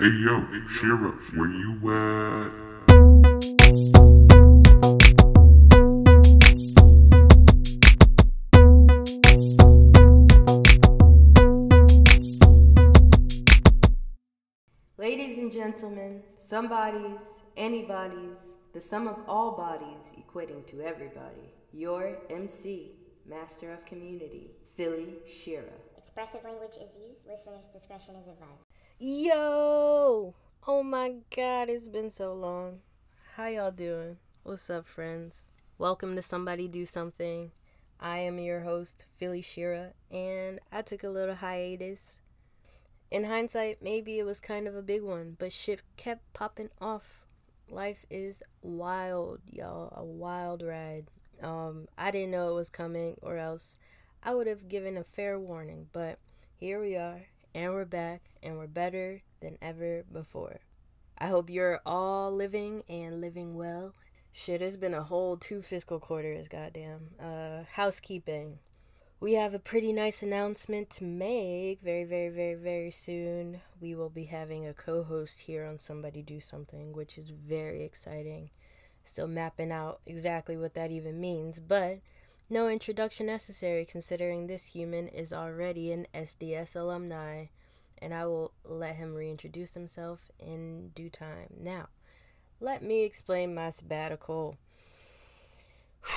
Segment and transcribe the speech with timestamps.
[0.00, 2.52] Hey yo, Shira, where you at?
[14.96, 21.52] Ladies and gentlemen, somebodies, anybody's, the sum of all bodies equating to everybody.
[21.72, 22.92] Your MC,
[23.28, 25.64] Master of Community, Philly Shira.
[25.96, 27.26] Expressive language is used.
[27.26, 28.67] Listeners' discretion is advised.
[29.00, 30.34] Yo!
[30.66, 32.80] Oh my god, it's been so long.
[33.36, 34.16] How y'all doing?
[34.42, 35.44] What's up, friends?
[35.78, 37.52] Welcome to Somebody Do Something.
[38.00, 42.22] I am your host, Philly Shira, and I took a little hiatus.
[43.08, 47.24] In hindsight, maybe it was kind of a big one, but shit kept popping off.
[47.70, 49.92] Life is wild, y'all.
[49.96, 51.06] A wild ride.
[51.40, 53.76] Um, I didn't know it was coming, or else
[54.24, 56.18] I would have given a fair warning, but
[56.56, 60.60] here we are, and we're back, and we're better than ever before.
[61.18, 63.94] I hope you're all living and living well.
[64.32, 67.10] Shit, it's been a whole two fiscal quarters, goddamn.
[67.20, 68.58] Uh, housekeeping.
[69.20, 73.62] We have a pretty nice announcement to make very, very, very, very soon.
[73.80, 77.82] We will be having a co host here on Somebody Do Something, which is very
[77.82, 78.50] exciting.
[79.04, 81.98] Still mapping out exactly what that even means, but
[82.50, 87.46] no introduction necessary considering this human is already an SDS alumni,
[88.00, 91.54] and I will let him reintroduce himself in due time.
[91.60, 91.88] Now,
[92.60, 94.56] let me explain my sabbatical.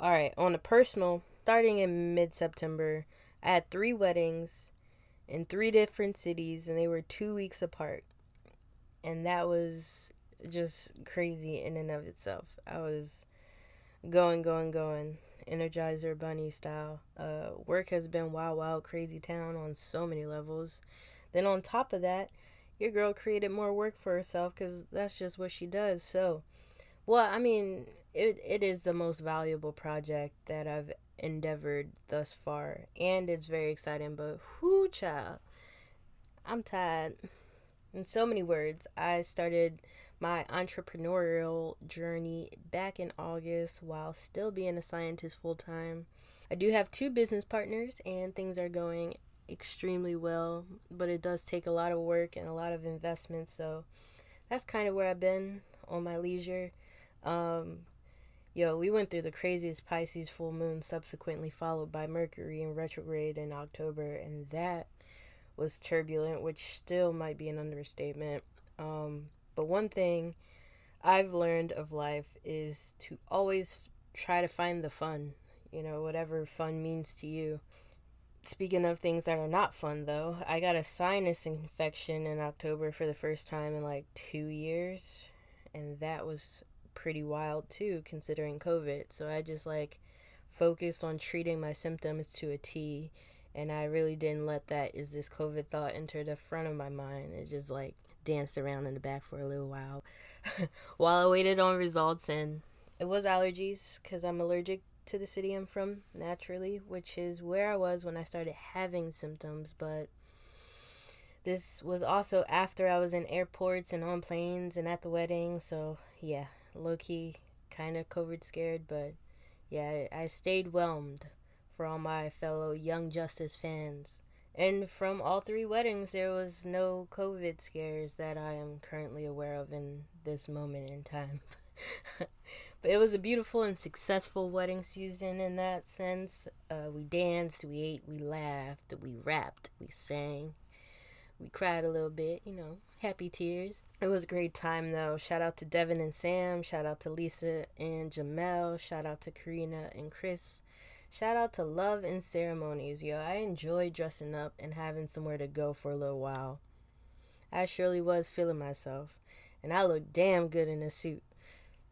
[0.00, 3.06] All right, on a personal, starting in mid September,
[3.42, 4.70] I had three weddings
[5.26, 8.04] in three different cities, and they were two weeks apart.
[9.02, 10.12] And that was
[10.48, 12.46] just crazy in and of itself.
[12.66, 13.26] I was
[14.08, 15.18] going, going, going,
[15.48, 17.00] Energizer Bunny style.
[17.16, 20.82] Uh, work has been wild, wild, crazy town on so many levels.
[21.32, 22.30] Then on top of that,
[22.78, 26.02] your girl created more work for herself because that's just what she does.
[26.02, 26.42] So,
[27.06, 32.86] well, I mean, it it is the most valuable project that I've endeavored thus far,
[32.98, 34.14] and it's very exciting.
[34.16, 35.38] But whoo, child,
[36.46, 37.16] I'm tired.
[37.92, 39.82] In so many words, I started
[40.20, 46.06] my entrepreneurial journey back in August while still being a scientist full time.
[46.50, 49.14] I do have two business partners, and things are going
[49.48, 53.48] extremely well, but it does take a lot of work and a lot of investment.
[53.48, 53.84] So
[54.48, 56.72] that's kind of where I've been on my leisure.
[57.24, 57.80] Um,
[58.52, 63.38] yo, we went through the craziest Pisces full moon, subsequently followed by Mercury in retrograde
[63.38, 64.86] in October, and that
[65.56, 68.42] was turbulent, which still might be an understatement.
[68.78, 70.34] Um, but one thing
[71.02, 73.78] I've learned of life is to always
[74.12, 75.32] try to find the fun,
[75.72, 77.60] you know, whatever fun means to you.
[78.42, 82.90] Speaking of things that are not fun, though, I got a sinus infection in October
[82.90, 85.24] for the first time in like two years,
[85.74, 89.06] and that was pretty wild too, considering COVID.
[89.10, 90.00] So I just like
[90.50, 93.10] focused on treating my symptoms to a T,
[93.54, 96.88] and I really didn't let that is this COVID thought enter the front of my
[96.88, 97.32] mind.
[97.34, 97.94] It just like
[98.24, 100.04] danced around in the back for a little while
[100.96, 102.62] while I waited on results, and
[102.98, 107.70] it was allergies because I'm allergic to the city I'm from naturally, which is where
[107.70, 109.74] I was when I started having symptoms.
[109.76, 110.08] But
[111.44, 115.60] this was also after I was in airports and on planes and at the wedding,
[115.60, 117.36] so yeah, low key,
[117.70, 119.14] kind of COVID scared, but
[119.68, 121.26] yeah, I stayed whelmed
[121.76, 124.20] for all my fellow Young Justice fans.
[124.60, 129.54] And from all three weddings, there was no COVID scares that I am currently aware
[129.54, 131.40] of in this moment in time.
[132.18, 132.28] but
[132.90, 136.46] it was a beautiful and successful wedding season in that sense.
[136.70, 140.52] Uh, we danced, we ate, we laughed, we rapped, we sang,
[141.38, 143.80] we cried a little bit, you know, happy tears.
[143.98, 145.16] It was a great time though.
[145.16, 149.30] Shout out to Devin and Sam, shout out to Lisa and Jamel, shout out to
[149.30, 150.60] Karina and Chris.
[151.12, 153.16] Shout out to Love and Ceremonies, yo.
[153.16, 156.60] I enjoy dressing up and having somewhere to go for a little while.
[157.52, 159.18] I surely was feeling myself,
[159.60, 161.24] and I looked damn good in a suit.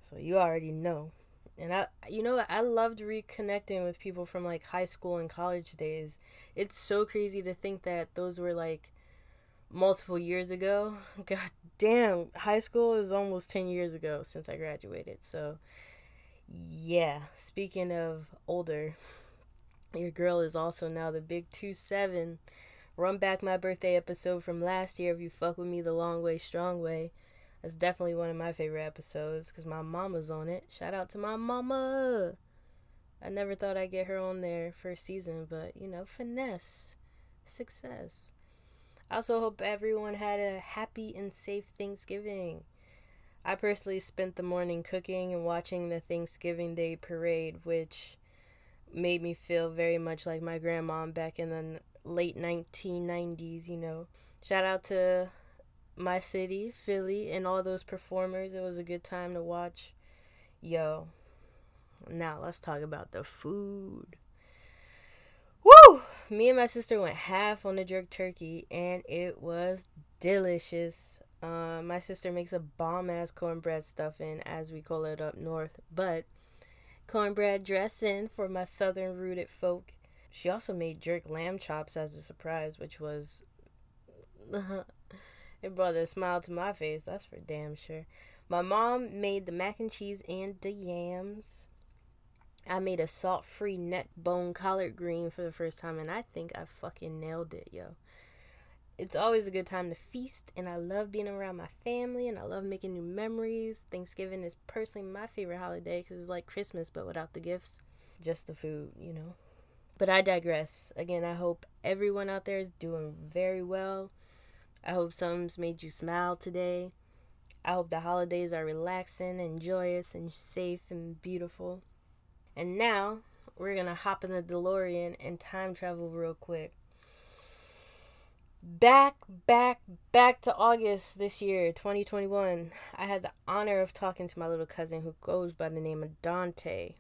[0.01, 1.11] So you already know.
[1.59, 5.73] And I you know I loved reconnecting with people from like high school and college
[5.73, 6.21] days.
[6.55, 8.89] It's so crazy to think that those were like
[9.69, 10.97] multiple years ago.
[11.27, 15.19] God damn, high school is almost 10 years ago since I graduated.
[15.23, 15.59] So
[16.51, 18.97] yeah, speaking of older,
[19.95, 22.39] your girl is also now the big 2 7.
[22.97, 26.23] Run back my birthday episode from last year if you fuck with me the long
[26.23, 27.13] way, strong way.
[27.63, 30.65] That's definitely one of my favorite episodes because my mama's on it.
[30.71, 32.35] Shout out to my mama.
[33.23, 36.95] I never thought I'd get her on there first season, but you know, finesse,
[37.47, 38.33] success.
[39.11, 42.65] I also hope everyone had a happy and safe Thanksgiving.
[43.49, 48.19] I personally spent the morning cooking and watching the Thanksgiving Day parade, which
[48.93, 54.07] made me feel very much like my grandma back in the late 1990s, you know.
[54.45, 55.31] Shout out to
[55.97, 58.53] my city, Philly, and all those performers.
[58.53, 59.95] It was a good time to watch.
[60.61, 61.09] Yo,
[62.07, 64.17] now let's talk about the food.
[65.65, 66.03] Woo!
[66.29, 69.89] Me and my sister went half on the jerk turkey, and it was
[70.21, 71.21] delicious.
[71.43, 75.79] Uh, my sister makes a bomb ass cornbread stuffing, as we call it up north,
[75.95, 76.25] but
[77.07, 79.93] cornbread dressing for my southern rooted folk.
[80.31, 83.45] She also made jerk lamb chops as a surprise, which was.
[85.63, 88.07] it brought a smile to my face, that's for damn sure.
[88.49, 91.67] My mom made the mac and cheese and the yams.
[92.67, 96.23] I made a salt free neck bone collard green for the first time, and I
[96.23, 97.95] think I fucking nailed it, yo.
[98.99, 102.37] It's always a good time to feast, and I love being around my family, and
[102.37, 103.87] I love making new memories.
[103.93, 107.79] Thanksgiving is personally my favorite holiday because it's like Christmas, but without the gifts,
[108.21, 109.35] just the food, you know.
[109.99, 110.93] But I digress.
[110.97, 114.11] Again, I hope everyone out there is doing very well.
[114.85, 116.91] I hope something's made you smile today.
[117.65, 121.83] I hope the holidays are relaxing and joyous and safe and beautiful.
[122.57, 123.19] And now
[123.57, 126.73] we're gonna hop in the DeLorean and time travel real quick.
[128.63, 129.17] Back,
[129.47, 129.81] back,
[130.13, 132.73] back to August this year, 2021.
[132.97, 136.03] I had the honor of talking to my little cousin who goes by the name
[136.03, 136.95] of Dante.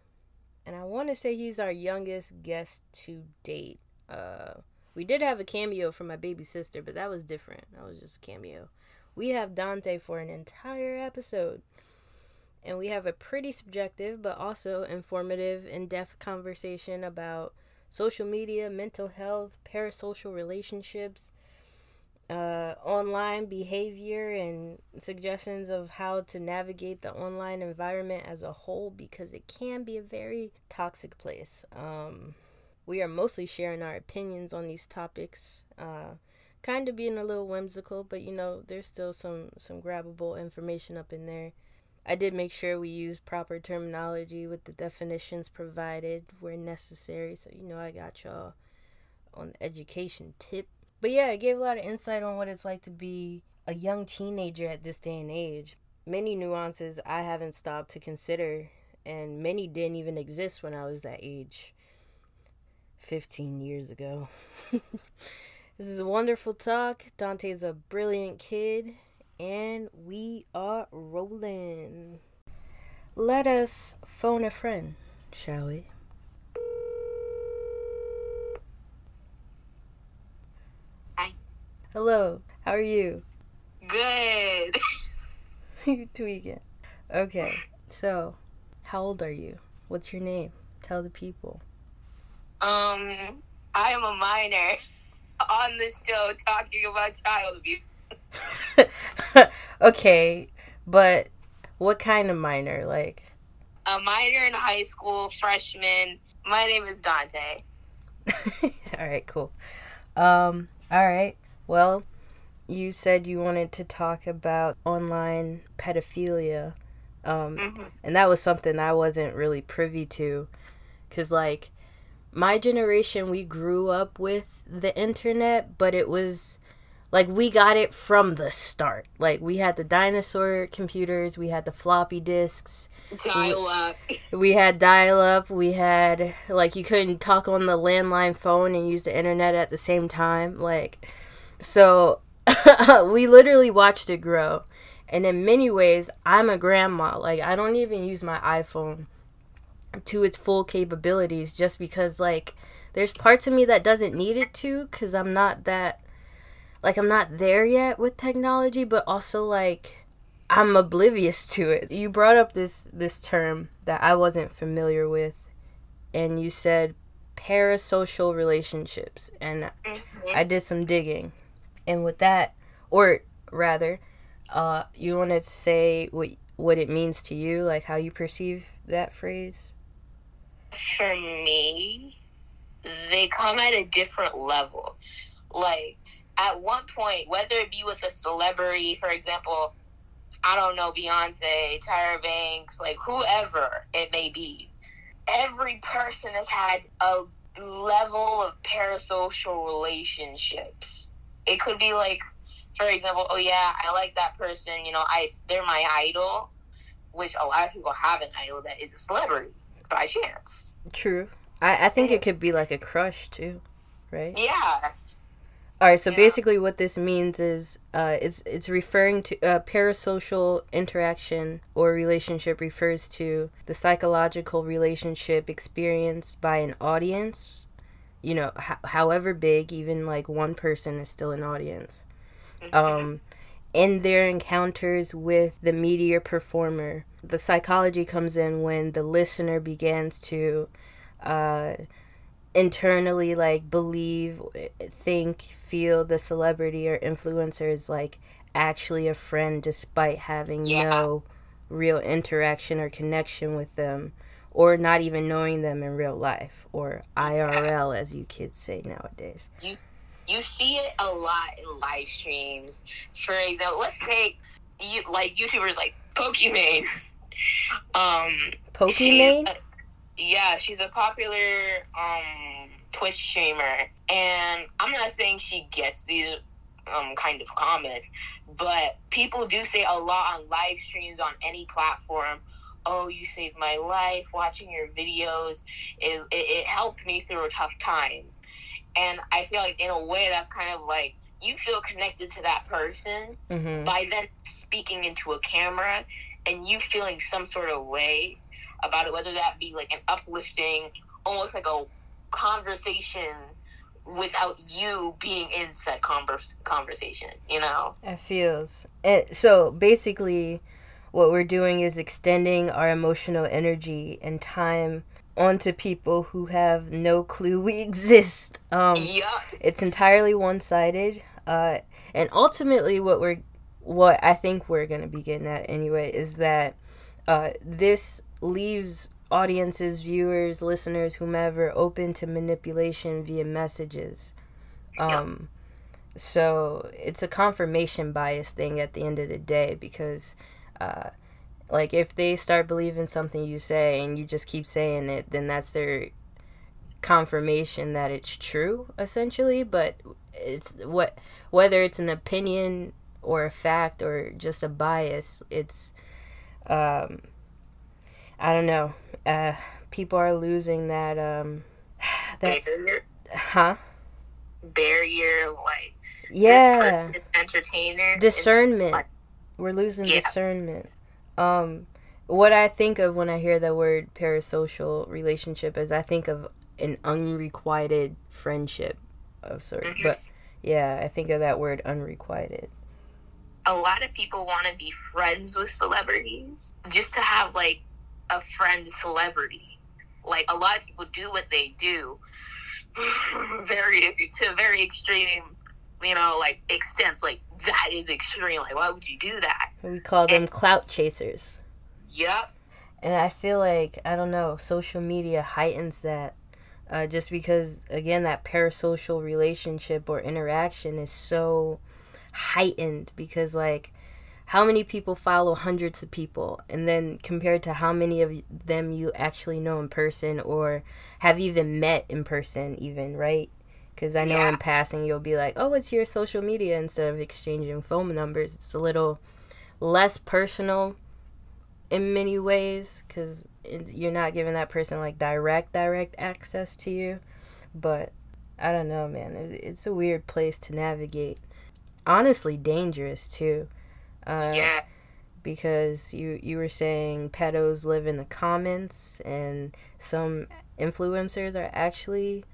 [0.64, 3.81] And I want to say he's our youngest guest to date.
[4.08, 4.55] Uh,
[4.94, 7.64] we did have a cameo from my baby sister, but that was different.
[7.75, 8.69] That was just a cameo.
[9.14, 11.62] We have Dante for an entire episode
[12.64, 17.55] and we have a pretty subjective but also informative, in depth conversation about
[17.90, 21.32] social media, mental health, parasocial relationships,
[22.30, 28.90] uh, online behavior, and suggestions of how to navigate the online environment as a whole
[28.90, 31.64] because it can be a very toxic place.
[31.75, 32.34] Um,
[32.86, 35.64] we are mostly sharing our opinions on these topics.
[35.78, 36.14] Uh,
[36.62, 40.96] kind of being a little whimsical, but you know, there's still some some grabbable information
[40.96, 41.52] up in there.
[42.08, 47.36] I did make sure we use proper terminology with the definitions provided where necessary.
[47.36, 48.54] So, you know, I got y'all
[49.34, 50.69] on the education tip.
[51.00, 53.74] But yeah, it gave a lot of insight on what it's like to be a
[53.74, 55.76] young teenager at this day and age.
[56.06, 58.70] Many nuances I haven't stopped to consider,
[59.04, 61.74] and many didn't even exist when I was that age
[62.98, 64.28] 15 years ago.
[64.72, 64.82] this
[65.86, 67.06] is a wonderful talk.
[67.16, 68.94] Dante's a brilliant kid
[69.40, 72.18] and we are rolling.
[73.14, 74.94] Let us phone a friend,
[75.32, 75.84] shall we?
[81.94, 83.23] Hello, how are you?
[83.88, 84.79] Good.
[85.87, 86.61] you tweaking.
[87.11, 87.55] Okay,
[87.88, 88.37] so
[88.82, 89.58] how old are you?
[89.88, 90.52] What's your name?
[90.82, 91.62] Tell the people.
[92.61, 93.40] Um,
[93.75, 94.76] I am a minor
[95.50, 97.81] on this show talking about child abuse.
[99.81, 100.49] okay,
[100.87, 101.31] but
[101.79, 102.84] what kind of minor?
[102.84, 103.32] Like
[103.87, 106.19] a minor in high school, freshman.
[106.44, 107.62] My name is Dante.
[108.99, 109.50] all right, cool.
[110.19, 111.34] Um, all right.
[111.69, 112.03] Well,
[112.67, 116.75] you said you wanted to talk about online pedophilia.
[117.25, 117.82] Um, mm-hmm.
[118.03, 120.48] and that was something I wasn't really privy to
[121.10, 121.70] cuz like
[122.32, 126.58] my generation we grew up with the internet, but it was
[127.10, 129.06] like we got it from the start.
[129.19, 132.89] Like we had the dinosaur computers, we had the floppy disks,
[133.25, 133.96] dial up.
[134.31, 135.51] We had dial up.
[135.51, 139.70] We had like you couldn't talk on the landline phone and use the internet at
[139.70, 140.58] the same time.
[140.58, 141.06] Like
[141.60, 142.20] so
[143.06, 144.65] we literally watched it grow.
[145.08, 147.19] And in many ways, I'm a grandma.
[147.19, 149.06] Like I don't even use my iPhone
[150.05, 152.55] to its full capabilities just because like
[152.93, 156.00] there's parts of me that doesn't need it to cuz I'm not that
[156.82, 160.05] like I'm not there yet with technology, but also like
[160.50, 161.91] I'm oblivious to it.
[161.91, 165.34] You brought up this this term that I wasn't familiar with
[166.15, 166.94] and you said
[167.36, 170.29] parasocial relationships and mm-hmm.
[170.34, 171.32] I did some digging.
[171.88, 172.54] And with that
[172.90, 173.98] or rather
[174.50, 178.68] uh you want to say what what it means to you, like how you perceive
[178.86, 179.72] that phrase?
[180.96, 182.18] For me,
[183.10, 184.96] they come at a different level.
[185.52, 185.96] Like
[186.36, 189.74] at one point, whether it be with a celebrity, for example,
[190.44, 194.68] I don't know, Beyonce, Tyra Banks, like whoever it may be,
[195.28, 197.22] every person has had a
[197.60, 201.07] level of parasocial relationships
[201.48, 202.20] it could be like,
[202.76, 204.84] for example, oh yeah, I like that person.
[204.84, 206.50] You know, I they're my idol,
[207.12, 209.50] which a lot of people have an idol that is a celebrity
[209.90, 210.72] by chance.
[210.93, 211.28] True.
[211.60, 213.60] I, I think it could be like a crush too,
[214.10, 214.36] right?
[214.36, 214.93] Yeah.
[215.81, 216.00] All right.
[216.00, 216.17] So Yeah.
[216.17, 222.60] basically, what this means is, uh, it's it's referring to uh, parasocial interaction or relationship
[222.60, 227.68] refers to the psychological relationship experienced by an audience.
[228.22, 232.05] You know, h- however big, even like one person is still an audience.
[232.72, 233.20] Um,
[233.75, 240.19] in their encounters with the media performer, the psychology comes in when the listener begins
[240.20, 240.69] to
[241.22, 241.75] uh,
[242.55, 244.41] internally like believe,
[244.81, 248.19] think, feel the celebrity or influencer is like
[248.55, 250.91] actually a friend despite having Yeah.
[250.91, 251.22] no
[251.69, 254.13] real interaction or connection with them
[254.52, 259.50] or not even knowing them in real life or IRL as you kids say nowadays.
[259.60, 259.76] you
[260.26, 262.81] you see it a lot in live streams.
[263.24, 264.38] For example, let's take
[264.81, 266.84] you like YouTubers like Pokimane.
[267.94, 268.31] um,
[268.74, 268.93] Pokimane?
[268.93, 269.56] she's a-
[270.19, 271.36] yeah, she's a popular
[271.98, 276.36] um Twitch streamer, and I'm not saying she gets these
[276.94, 278.10] um kind of comments,
[278.56, 282.38] but people do say a lot on live streams on any platform.
[282.90, 284.26] Oh, you saved my life.
[284.32, 285.60] Watching your videos
[286.00, 288.24] is it, it helped me through a tough time,
[288.96, 292.42] and I feel like in a way that's kind of like you feel connected to
[292.42, 293.84] that person Mm-hmm.
[293.84, 296.04] by then speaking into a camera
[296.46, 298.38] and you feeling some sort of way
[298.84, 300.90] about it, whether that be like an uplifting,
[301.24, 301.84] almost like a
[302.30, 303.34] conversation
[304.04, 307.94] without you being in said converse, conversation, you know?
[308.02, 308.86] It feels.
[309.04, 310.60] And so basically,
[311.19, 315.03] what we're doing is extending our emotional energy and time
[315.37, 318.58] onto people who have no clue we exist.
[318.70, 319.41] Um, yeah.
[319.60, 321.79] it's entirely one-sided, uh,
[322.15, 323.43] and ultimately, what we're,
[323.81, 326.77] what I think we're gonna be getting at anyway, is that
[327.27, 334.32] uh, this leaves audiences, viewers, listeners, whomever, open to manipulation via messages.
[334.96, 335.20] Yeah.
[335.20, 335.48] Um,
[336.17, 340.34] so it's a confirmation bias thing at the end of the day because,
[340.81, 341.11] uh,
[341.70, 345.47] like, if they start believing something you say and you just keep saying it, then
[345.47, 346.08] that's their
[347.03, 349.63] confirmation that it's true, essentially.
[349.63, 349.97] But
[350.32, 351.19] it's what
[351.51, 352.93] whether it's an opinion
[353.23, 355.93] or a fact or just a bias, it's
[356.67, 357.20] um,
[358.39, 358.94] I don't know.
[359.27, 359.55] Uh,
[359.91, 361.65] people are losing that um,
[362.41, 363.05] that's barrier,
[363.35, 363.77] huh?
[364.63, 365.94] barrier, like,
[366.31, 367.13] Yeah.
[367.35, 368.17] entertainer.
[368.19, 369.06] discernment
[369.58, 370.15] we're losing Yeah.
[370.20, 370.88] discernment
[371.36, 371.86] um
[372.27, 376.48] what i think of when i hear the word parasocial relationship is i think of
[376.79, 378.96] an unrequited friendship
[379.43, 380.03] of sort Mhm.
[380.03, 380.19] but
[380.62, 382.70] yeah i think of that word unrequited
[383.67, 387.81] a lot of people want to be friends with celebrities just to have like
[388.31, 389.79] a friend celebrity.
[390.24, 392.19] Like a lot of people do what they do
[393.67, 394.00] very
[394.38, 395.43] to very extreme,
[396.03, 397.19] you know, like extent.
[397.22, 398.60] Like that is extreme.
[398.60, 399.70] Like why would you do that?
[399.82, 401.60] we call them clout chasers
[402.10, 402.53] Yep.
[403.03, 406.34] and i feel like i don't know social media heightens that
[406.91, 411.79] uh, just because again that parasocial relationship or interaction is so
[412.32, 413.93] heightened because like
[414.46, 418.32] how many people follow hundreds of people and then compared to how many of
[418.67, 420.82] them you actually know in person or
[421.20, 423.50] have even met in person even right
[423.98, 424.48] because i know Yeah.
[424.50, 428.55] in passing you'll be like oh it's your social media instead of exchanging phone numbers.
[428.55, 429.19] It's a little
[429.81, 430.94] less personal
[431.90, 433.44] in many ways because
[433.93, 437.19] you're not giving that person like direct direct access to you.
[437.74, 438.12] But
[438.58, 439.34] i don't know man.
[439.34, 441.38] It, it's a weird place to navigate.
[442.06, 443.67] Honestly dangerous too.
[444.26, 444.81] Uh, yeah.
[445.43, 450.46] because you you were saying pedos live in the comments and some
[450.78, 452.44] influencers are actually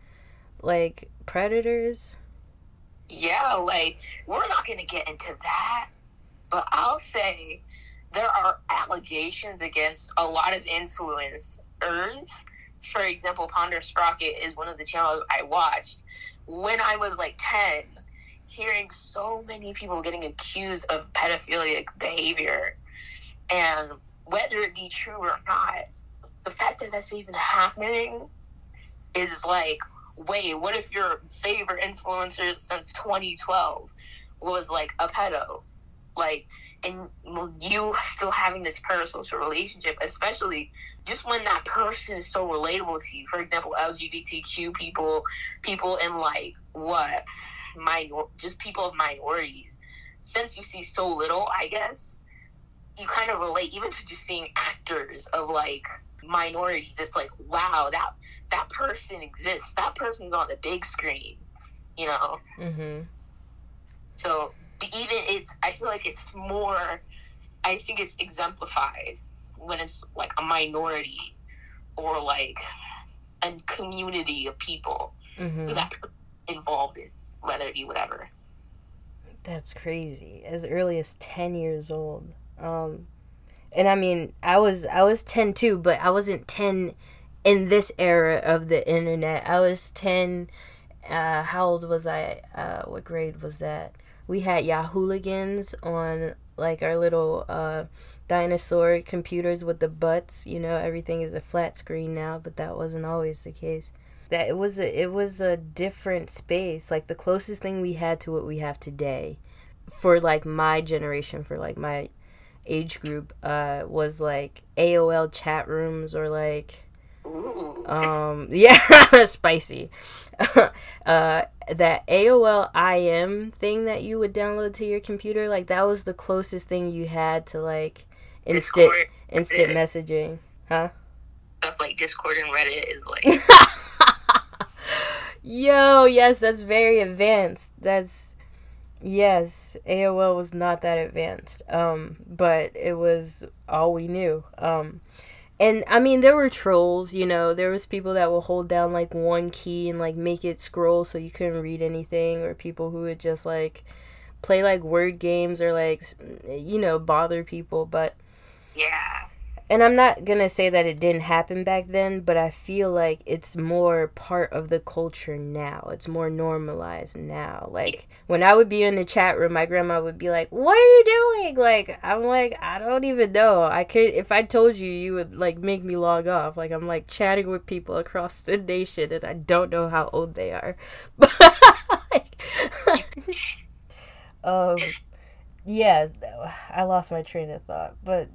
[0.62, 2.16] like predators
[3.09, 5.88] Yeah, like we're not gonna get into that,
[6.50, 7.61] but I'll say
[8.14, 12.28] there are allegations against a lot of influencers.
[12.93, 15.99] For example, Ponder Sprocket is one of the channels I watched
[16.47, 17.85] when I was like ten.
[18.47, 22.76] Hearing so many people getting accused of pedophilic behavior,
[23.50, 23.93] and
[24.26, 25.87] whether it be true or not,
[26.45, 28.28] the fact that that's even happening
[29.14, 29.78] is like
[30.16, 33.90] wait, what if your favorite influencer since 2012
[34.40, 35.62] was like a pedo?
[36.16, 36.47] Like,
[36.85, 37.09] and
[37.61, 40.71] you still having this parasocial relationship, especially
[41.06, 43.26] just when that person is so relatable to you.
[43.28, 45.25] For example, LGBTQ people,
[45.62, 47.25] people in like what?
[47.76, 49.78] minor just people of minorities
[50.23, 52.18] since you see so little i guess
[52.99, 55.87] you kind of relate even to just seeing actors of like
[56.26, 58.11] minorities it's like wow that
[58.50, 61.37] that person exists that person's on the big screen
[61.97, 63.02] you know Mm-hmm.
[64.16, 64.52] so
[64.83, 67.00] even it's i feel like it's more
[67.64, 69.19] i think it's exemplified
[69.59, 71.35] when it's like a minority
[71.97, 72.59] or like
[73.43, 75.75] a community of people Mm-hmm.
[75.75, 75.93] that
[76.49, 78.28] involved in whether it be whatever
[79.43, 80.43] That's crazy.
[80.47, 82.33] As early as ten years old.
[82.59, 83.09] Um,
[83.75, 86.95] and I mean, I was I was ten too, but I wasn't ten
[87.45, 89.49] in this era of the internet.
[89.49, 90.49] I was ten.
[91.09, 92.40] Uh, how old was I?
[92.54, 93.95] Uh, what grade was that?
[94.26, 97.85] We had Yahooligans on like our little uh,
[98.28, 100.47] dinosaur computers with the butts.
[100.47, 103.93] You know, everything is a flat screen now, but that wasn't always the case.
[104.31, 106.90] That it was a it was a different space.
[106.90, 109.38] Like the closest thing we had to what we have today,
[109.90, 112.09] for like my generation, for like my
[112.66, 116.85] age group, uh, was like AOL chat rooms or like
[117.87, 118.78] um yeah
[119.26, 119.90] spicy.
[121.06, 121.42] Uh
[121.76, 126.14] that aol im thing that you would download to your computer like that was the
[126.14, 128.06] closest thing you had to like
[128.47, 130.88] instant Discord, instant messaging huh?
[131.62, 133.25] Stuff like discord and reddit is like
[135.42, 137.75] yo yes that's very advanced.
[137.80, 138.33] That's
[139.04, 145.00] yes aol was not that advanced um but it was all we knew um
[145.61, 148.94] and i mean there were trolls you know there was people that will hold down
[148.94, 152.90] like one key and like make it scroll so you couldn't read anything or people
[152.90, 153.84] who would just like
[154.40, 156.02] play like word games or like
[156.49, 158.14] you know bother people but
[158.75, 159.26] yeah
[159.71, 163.21] and I'm not gonna say that it didn't happen back then, but I feel like
[163.25, 165.88] it's more part of the culture now.
[165.90, 167.68] It's more normalized now.
[167.73, 170.76] Like when I would be in the chat room, my grandma would be like, "What
[170.76, 171.04] are you
[171.44, 173.64] doing?" Like I'm like, I don't even know.
[173.64, 176.56] I could if I told you, you would like make me log off.
[176.58, 180.34] Like I'm like chatting with people across the nation, and I don't know how old
[180.34, 180.76] they are.
[181.17, 181.32] But
[182.86, 183.17] like,
[184.45, 184.78] um
[185.66, 186.08] yeah
[186.70, 188.28] i lost my train of thought but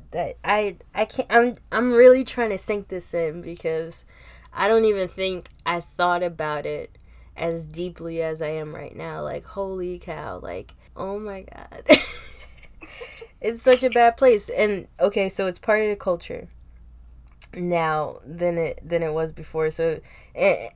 [0.43, 4.05] i i can't i'm i'm really trying to sink this in because
[4.51, 6.97] i don't even think i thought about it
[7.39, 9.23] as deeply as i am right now.
[9.23, 11.83] Like holy cow like oh my god.
[13.41, 14.49] It's such a bad place.
[14.49, 16.49] And okay so it's part of the culture
[17.53, 19.71] now than it than it was before.
[19.71, 20.01] So
[20.35, 20.69] eh,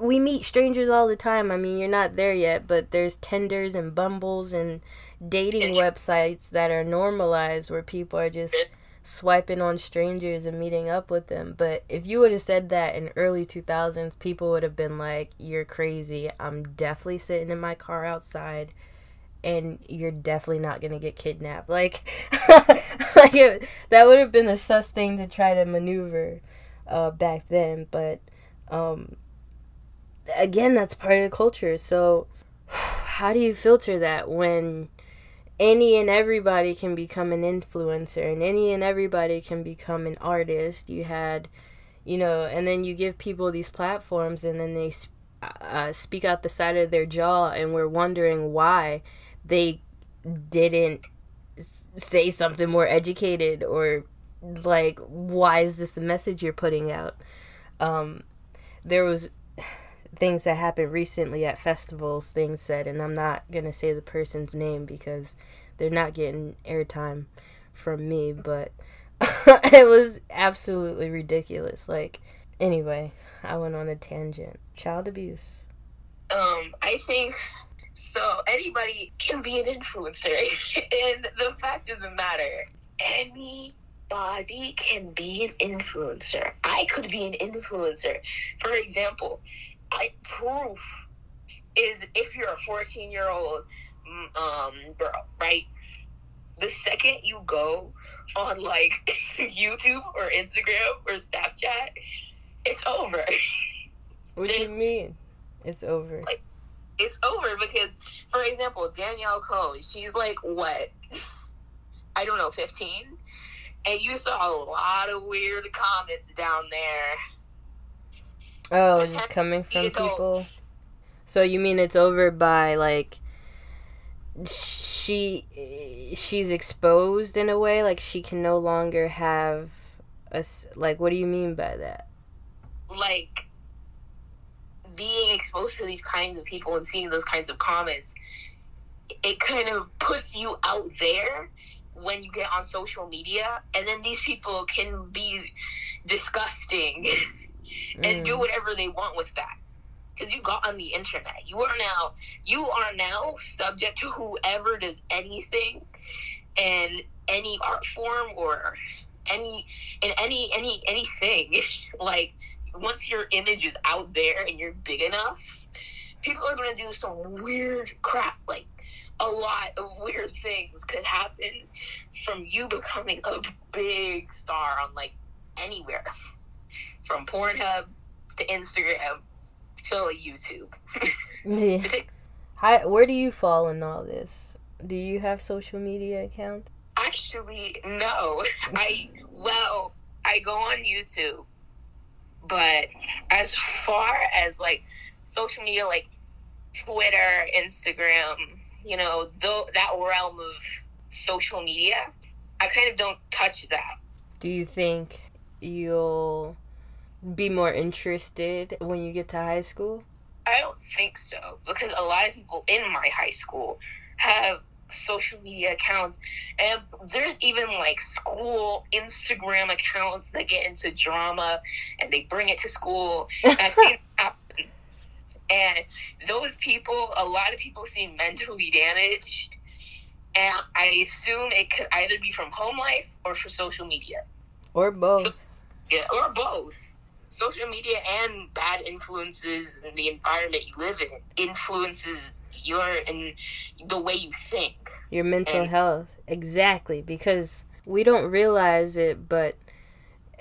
[0.00, 1.50] we meet strangers all the time.
[1.50, 4.80] I mean you're not there yet but there's Tinders and bumbles and
[5.26, 8.56] dating websites that are normalized where people are just
[9.02, 11.54] swiping on strangers and meeting up with them.
[11.56, 15.30] But if you would have said that in early 2000s, people would have been like,
[15.38, 16.30] "You're crazy.
[16.40, 18.72] I'm definitely sitting in my car outside."
[19.44, 21.68] And you're definitely not gonna get kidnapped.
[21.68, 22.02] Like,
[23.14, 26.40] like it, that would have been the sus thing to try to maneuver
[26.86, 27.86] uh, back then.
[27.90, 28.20] But
[28.68, 29.16] um,
[30.38, 31.76] again, that's part of the culture.
[31.76, 32.26] So,
[32.66, 34.88] how do you filter that when
[35.58, 40.90] any and everybody can become an influencer and any and everybody can become an artist.
[40.90, 41.48] You had
[42.04, 45.12] you know and then you give people these platforms and then they sp-
[45.60, 49.02] uh, speak out the side of their jaw and we're wondering why
[49.44, 49.80] they
[50.48, 51.02] didn't
[51.56, 54.04] say something more educated or
[54.42, 57.16] like why is this the message you're putting out?
[57.80, 58.24] Um
[58.84, 59.30] there was
[60.18, 64.02] things that happened recently at festivals things said and i'm not going to say the
[64.02, 65.36] person's name because
[65.78, 67.24] they're not getting airtime
[67.72, 68.72] from me but
[69.46, 71.88] it was absolutely ridiculous.
[71.88, 72.20] Like
[72.60, 74.58] anyway i went on a tangent.
[74.76, 75.62] Child abuse.
[76.30, 77.34] Um i think
[77.94, 80.26] so anybody can be an influencer
[80.76, 82.68] and the fact of the matter
[83.00, 86.52] anybody can be an influencer.
[86.62, 88.18] I could be an influencer.
[88.62, 89.40] For example
[90.22, 90.78] Proof
[91.76, 93.64] is if you're a 14 year old
[94.36, 95.64] um girl, right?
[96.60, 97.92] The second you go
[98.36, 98.92] on like
[99.38, 101.90] YouTube or Instagram or Snapchat,
[102.64, 103.24] it's over.
[104.34, 105.16] what do you mean
[105.64, 106.42] it's over Like-
[106.98, 107.90] It's over because,
[108.30, 110.90] for example, Danielle Cohn, she's like what?
[112.16, 113.06] I don't know, 15?
[113.86, 117.14] And you saw a lot of weird comments down there.
[118.70, 120.46] Oh just coming from people.
[121.26, 123.18] So you mean it's over by like
[124.46, 125.44] she
[126.16, 129.70] she's exposed in a way like she can no longer have
[130.32, 132.08] a like what do you mean by that?
[132.88, 133.46] like
[134.96, 138.08] being exposed to these kinds of people and seeing those kinds of comments,
[139.22, 141.50] it kind of puts you out there
[141.94, 145.52] when you get on social media, and then these people can be
[146.06, 147.06] disgusting
[148.02, 148.38] and do Mm.
[148.40, 149.58] whatever they want with that.
[150.14, 154.76] Because you got on the internet, you are now you are now subject to whoever
[154.78, 155.84] does anything,
[156.56, 158.76] and any art form or
[159.30, 159.66] any
[160.02, 161.62] in any any anything.
[162.00, 162.34] like
[162.74, 165.38] once your image is out there and you're big enough,
[166.22, 168.38] people are gonna do some weird crap.
[168.46, 168.66] Like
[169.20, 171.50] a lot of weird things could happen
[172.24, 173.40] from you becoming a
[173.72, 175.12] big star on like
[175.56, 176.04] anywhere,
[177.06, 177.86] from Pornhub
[178.38, 179.20] to Instagram
[179.84, 180.68] to YouTube.
[182.56, 184.56] How, where do you fall in all this?
[184.84, 186.70] Do you have social media accounts?
[186.96, 188.44] Actually, no.
[188.74, 189.92] I well,
[190.24, 191.44] I go on YouTube,
[192.48, 192.86] but
[193.30, 194.82] as far as like
[195.24, 196.06] social media, like
[196.84, 198.36] Twitter, Instagram,
[198.84, 200.54] you know, though that realm of
[201.10, 202.06] social media,
[202.60, 203.98] I kind of don't touch that.
[204.40, 205.20] Do you think
[205.60, 206.56] you'll
[207.34, 210.04] be more interested when you get to high school?
[210.46, 213.78] I don't think so because a lot of people in my high school
[214.16, 214.60] have
[214.90, 216.18] social media accounts
[216.58, 216.80] and
[217.12, 221.60] there's even like school Instagram accounts that get into drama
[222.00, 223.28] and they bring it to school.
[223.42, 224.66] And I've seen it happen.
[225.50, 225.78] And
[226.28, 229.56] those people, a lot of people seem mentally damaged.
[230.36, 234.24] And I assume it could either be from home life or for social media.
[234.72, 235.34] Or both?
[235.90, 236.74] Yeah, or both.
[237.36, 241.08] Social media and bad influences in the environment you live in
[241.48, 242.18] influences
[242.52, 243.34] your and
[243.88, 244.90] the way you think.
[245.10, 246.06] Your mental And- health.
[246.28, 247.02] Exactly.
[247.02, 249.56] Because we don't realize it, but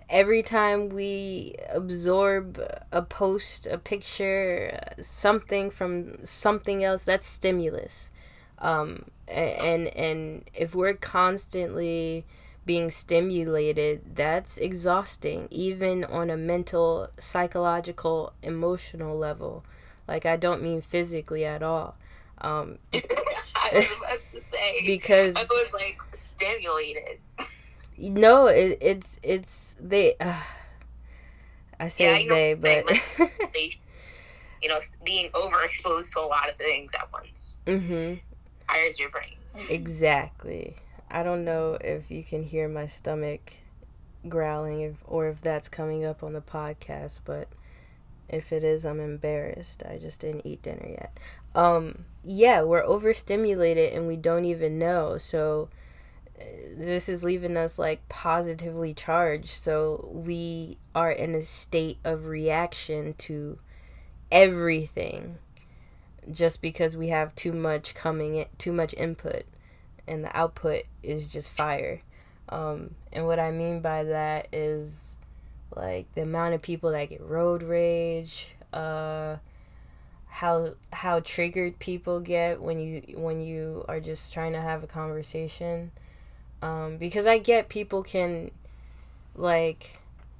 [0.08, 8.12] every time we absorb a post, a picture, something from something else, that's stimulus.
[8.60, 12.26] Um, and and if we're constantly
[12.66, 19.64] being stimulated, that's exhausting, even on a mental, psychological, emotional level.
[20.08, 21.96] Like I don't mean physically at all.
[22.40, 27.20] Um, I was about to say because I was like stimulated.
[27.98, 30.16] No, it, it's it's they.
[30.20, 30.42] Uh,
[31.80, 32.90] I say Yeah, they, but.
[33.18, 33.72] you're They,
[34.62, 38.16] you know, being overexposed to a lot of things at once mm-hmm.
[38.68, 39.36] fires your brain.
[39.70, 40.76] Exactly.
[41.14, 43.54] I don't know if you can hear my stomach
[44.28, 47.48] growling, if or if that's coming up on the podcast, but
[48.28, 49.84] if it is, I'm embarrassed.
[49.88, 51.20] I just didn't eat dinner yet.
[51.54, 55.20] Um, yeah, we're overstimulated and we don't even know.
[55.20, 55.70] So
[56.42, 56.46] uh,
[56.76, 59.50] this is leaving us like positively charged.
[59.50, 63.60] So we are in a state of reaction to
[64.32, 65.38] everything
[66.32, 69.46] just because we have too much coming in, too much input
[70.08, 72.02] and the output is just fire.
[72.50, 75.18] Um, and what I mean by that is
[75.76, 79.38] like the amount of people that get road rage, uh,
[80.28, 84.88] how how triggered people get when you when you are just trying to have a
[84.88, 85.92] conversation.
[86.62, 88.52] Um, because I get people can
[89.36, 90.00] like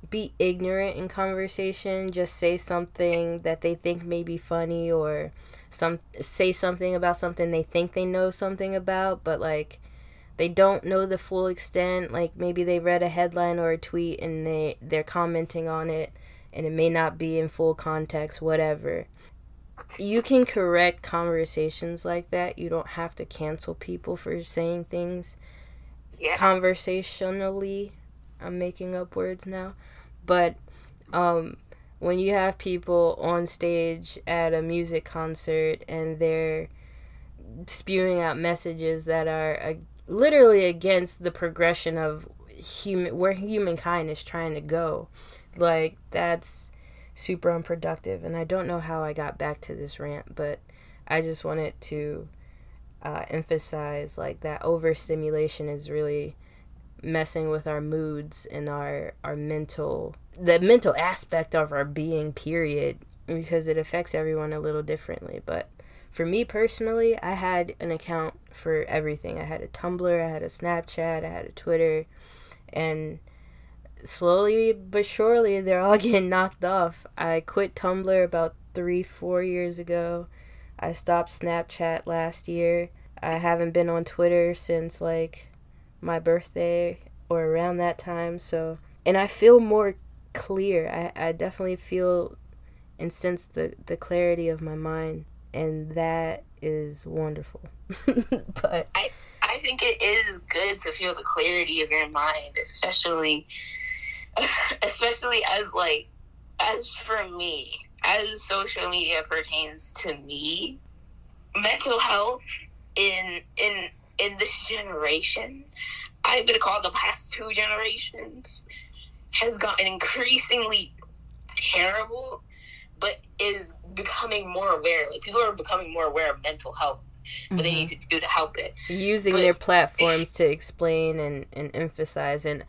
[0.10, 5.32] be ignorant in conversation, just say something that they think may be funny or
[5.74, 9.80] some say something about something they think they know something about, but like
[10.38, 12.12] they don't know the full extent.
[12.12, 16.12] Like maybe they read a headline or a tweet and they they're commenting on it
[16.52, 19.08] and it may not be in full context, whatever.
[19.98, 22.60] You can correct conversations like that.
[22.60, 25.36] You don't have to cancel people for saying things
[26.20, 26.38] Yeah.
[26.38, 27.92] conversationally.
[28.40, 29.74] I'm making up words now.
[30.26, 30.56] But
[31.12, 31.58] um
[32.04, 36.68] when you have people on stage at a music concert and they're
[37.68, 39.74] spewing out messages that are uh,
[40.08, 45.08] literally against the progression of human where humankind is trying to go
[45.56, 46.72] like that's
[47.16, 50.60] super unproductive and i don't know how i got back to this rant but
[51.08, 52.28] i just wanted to
[53.02, 56.36] uh, emphasize like that overstimulation is really
[57.02, 62.98] messing with our moods and our our mental the mental aspect of our being period
[63.28, 65.42] because it affects everyone a little differently.
[65.46, 65.70] But
[66.12, 69.40] for me personally i had an account for everything.
[69.40, 72.06] I had a tumblr i had a snapchat i had a twitter
[72.72, 73.20] and
[74.06, 77.06] slowly but surely they're all getting knocked off.
[77.18, 80.28] I quit tumblr about three four years ago.
[80.80, 82.90] I stopped snapchat last year.
[83.22, 85.48] I haven't been on twitter since like
[86.00, 89.96] my birthday or around that time so and i feel more
[90.34, 92.38] clear i, I definitely feel
[93.00, 97.62] and sense the the clarity of my mind, and that is wonderful.
[98.06, 99.10] but I
[99.42, 103.48] I think it is good to feel the clarity of your mind, especially
[104.84, 106.08] especially as like
[106.62, 110.80] as for me, as social media pertains to me,
[111.58, 112.42] mental health
[112.96, 115.66] in in in this generation,
[116.26, 118.64] I'm gonna call the past two generations,
[119.34, 120.94] has gotten increasingly
[121.56, 122.44] terrible,
[123.00, 125.10] but is becoming more aware.
[125.12, 127.02] Like people are becoming more aware of mental health.
[127.50, 128.02] What they need mm-hmm.
[128.02, 128.74] to do to help it.
[128.90, 132.66] using But- their platforms to explain and, and emphasize and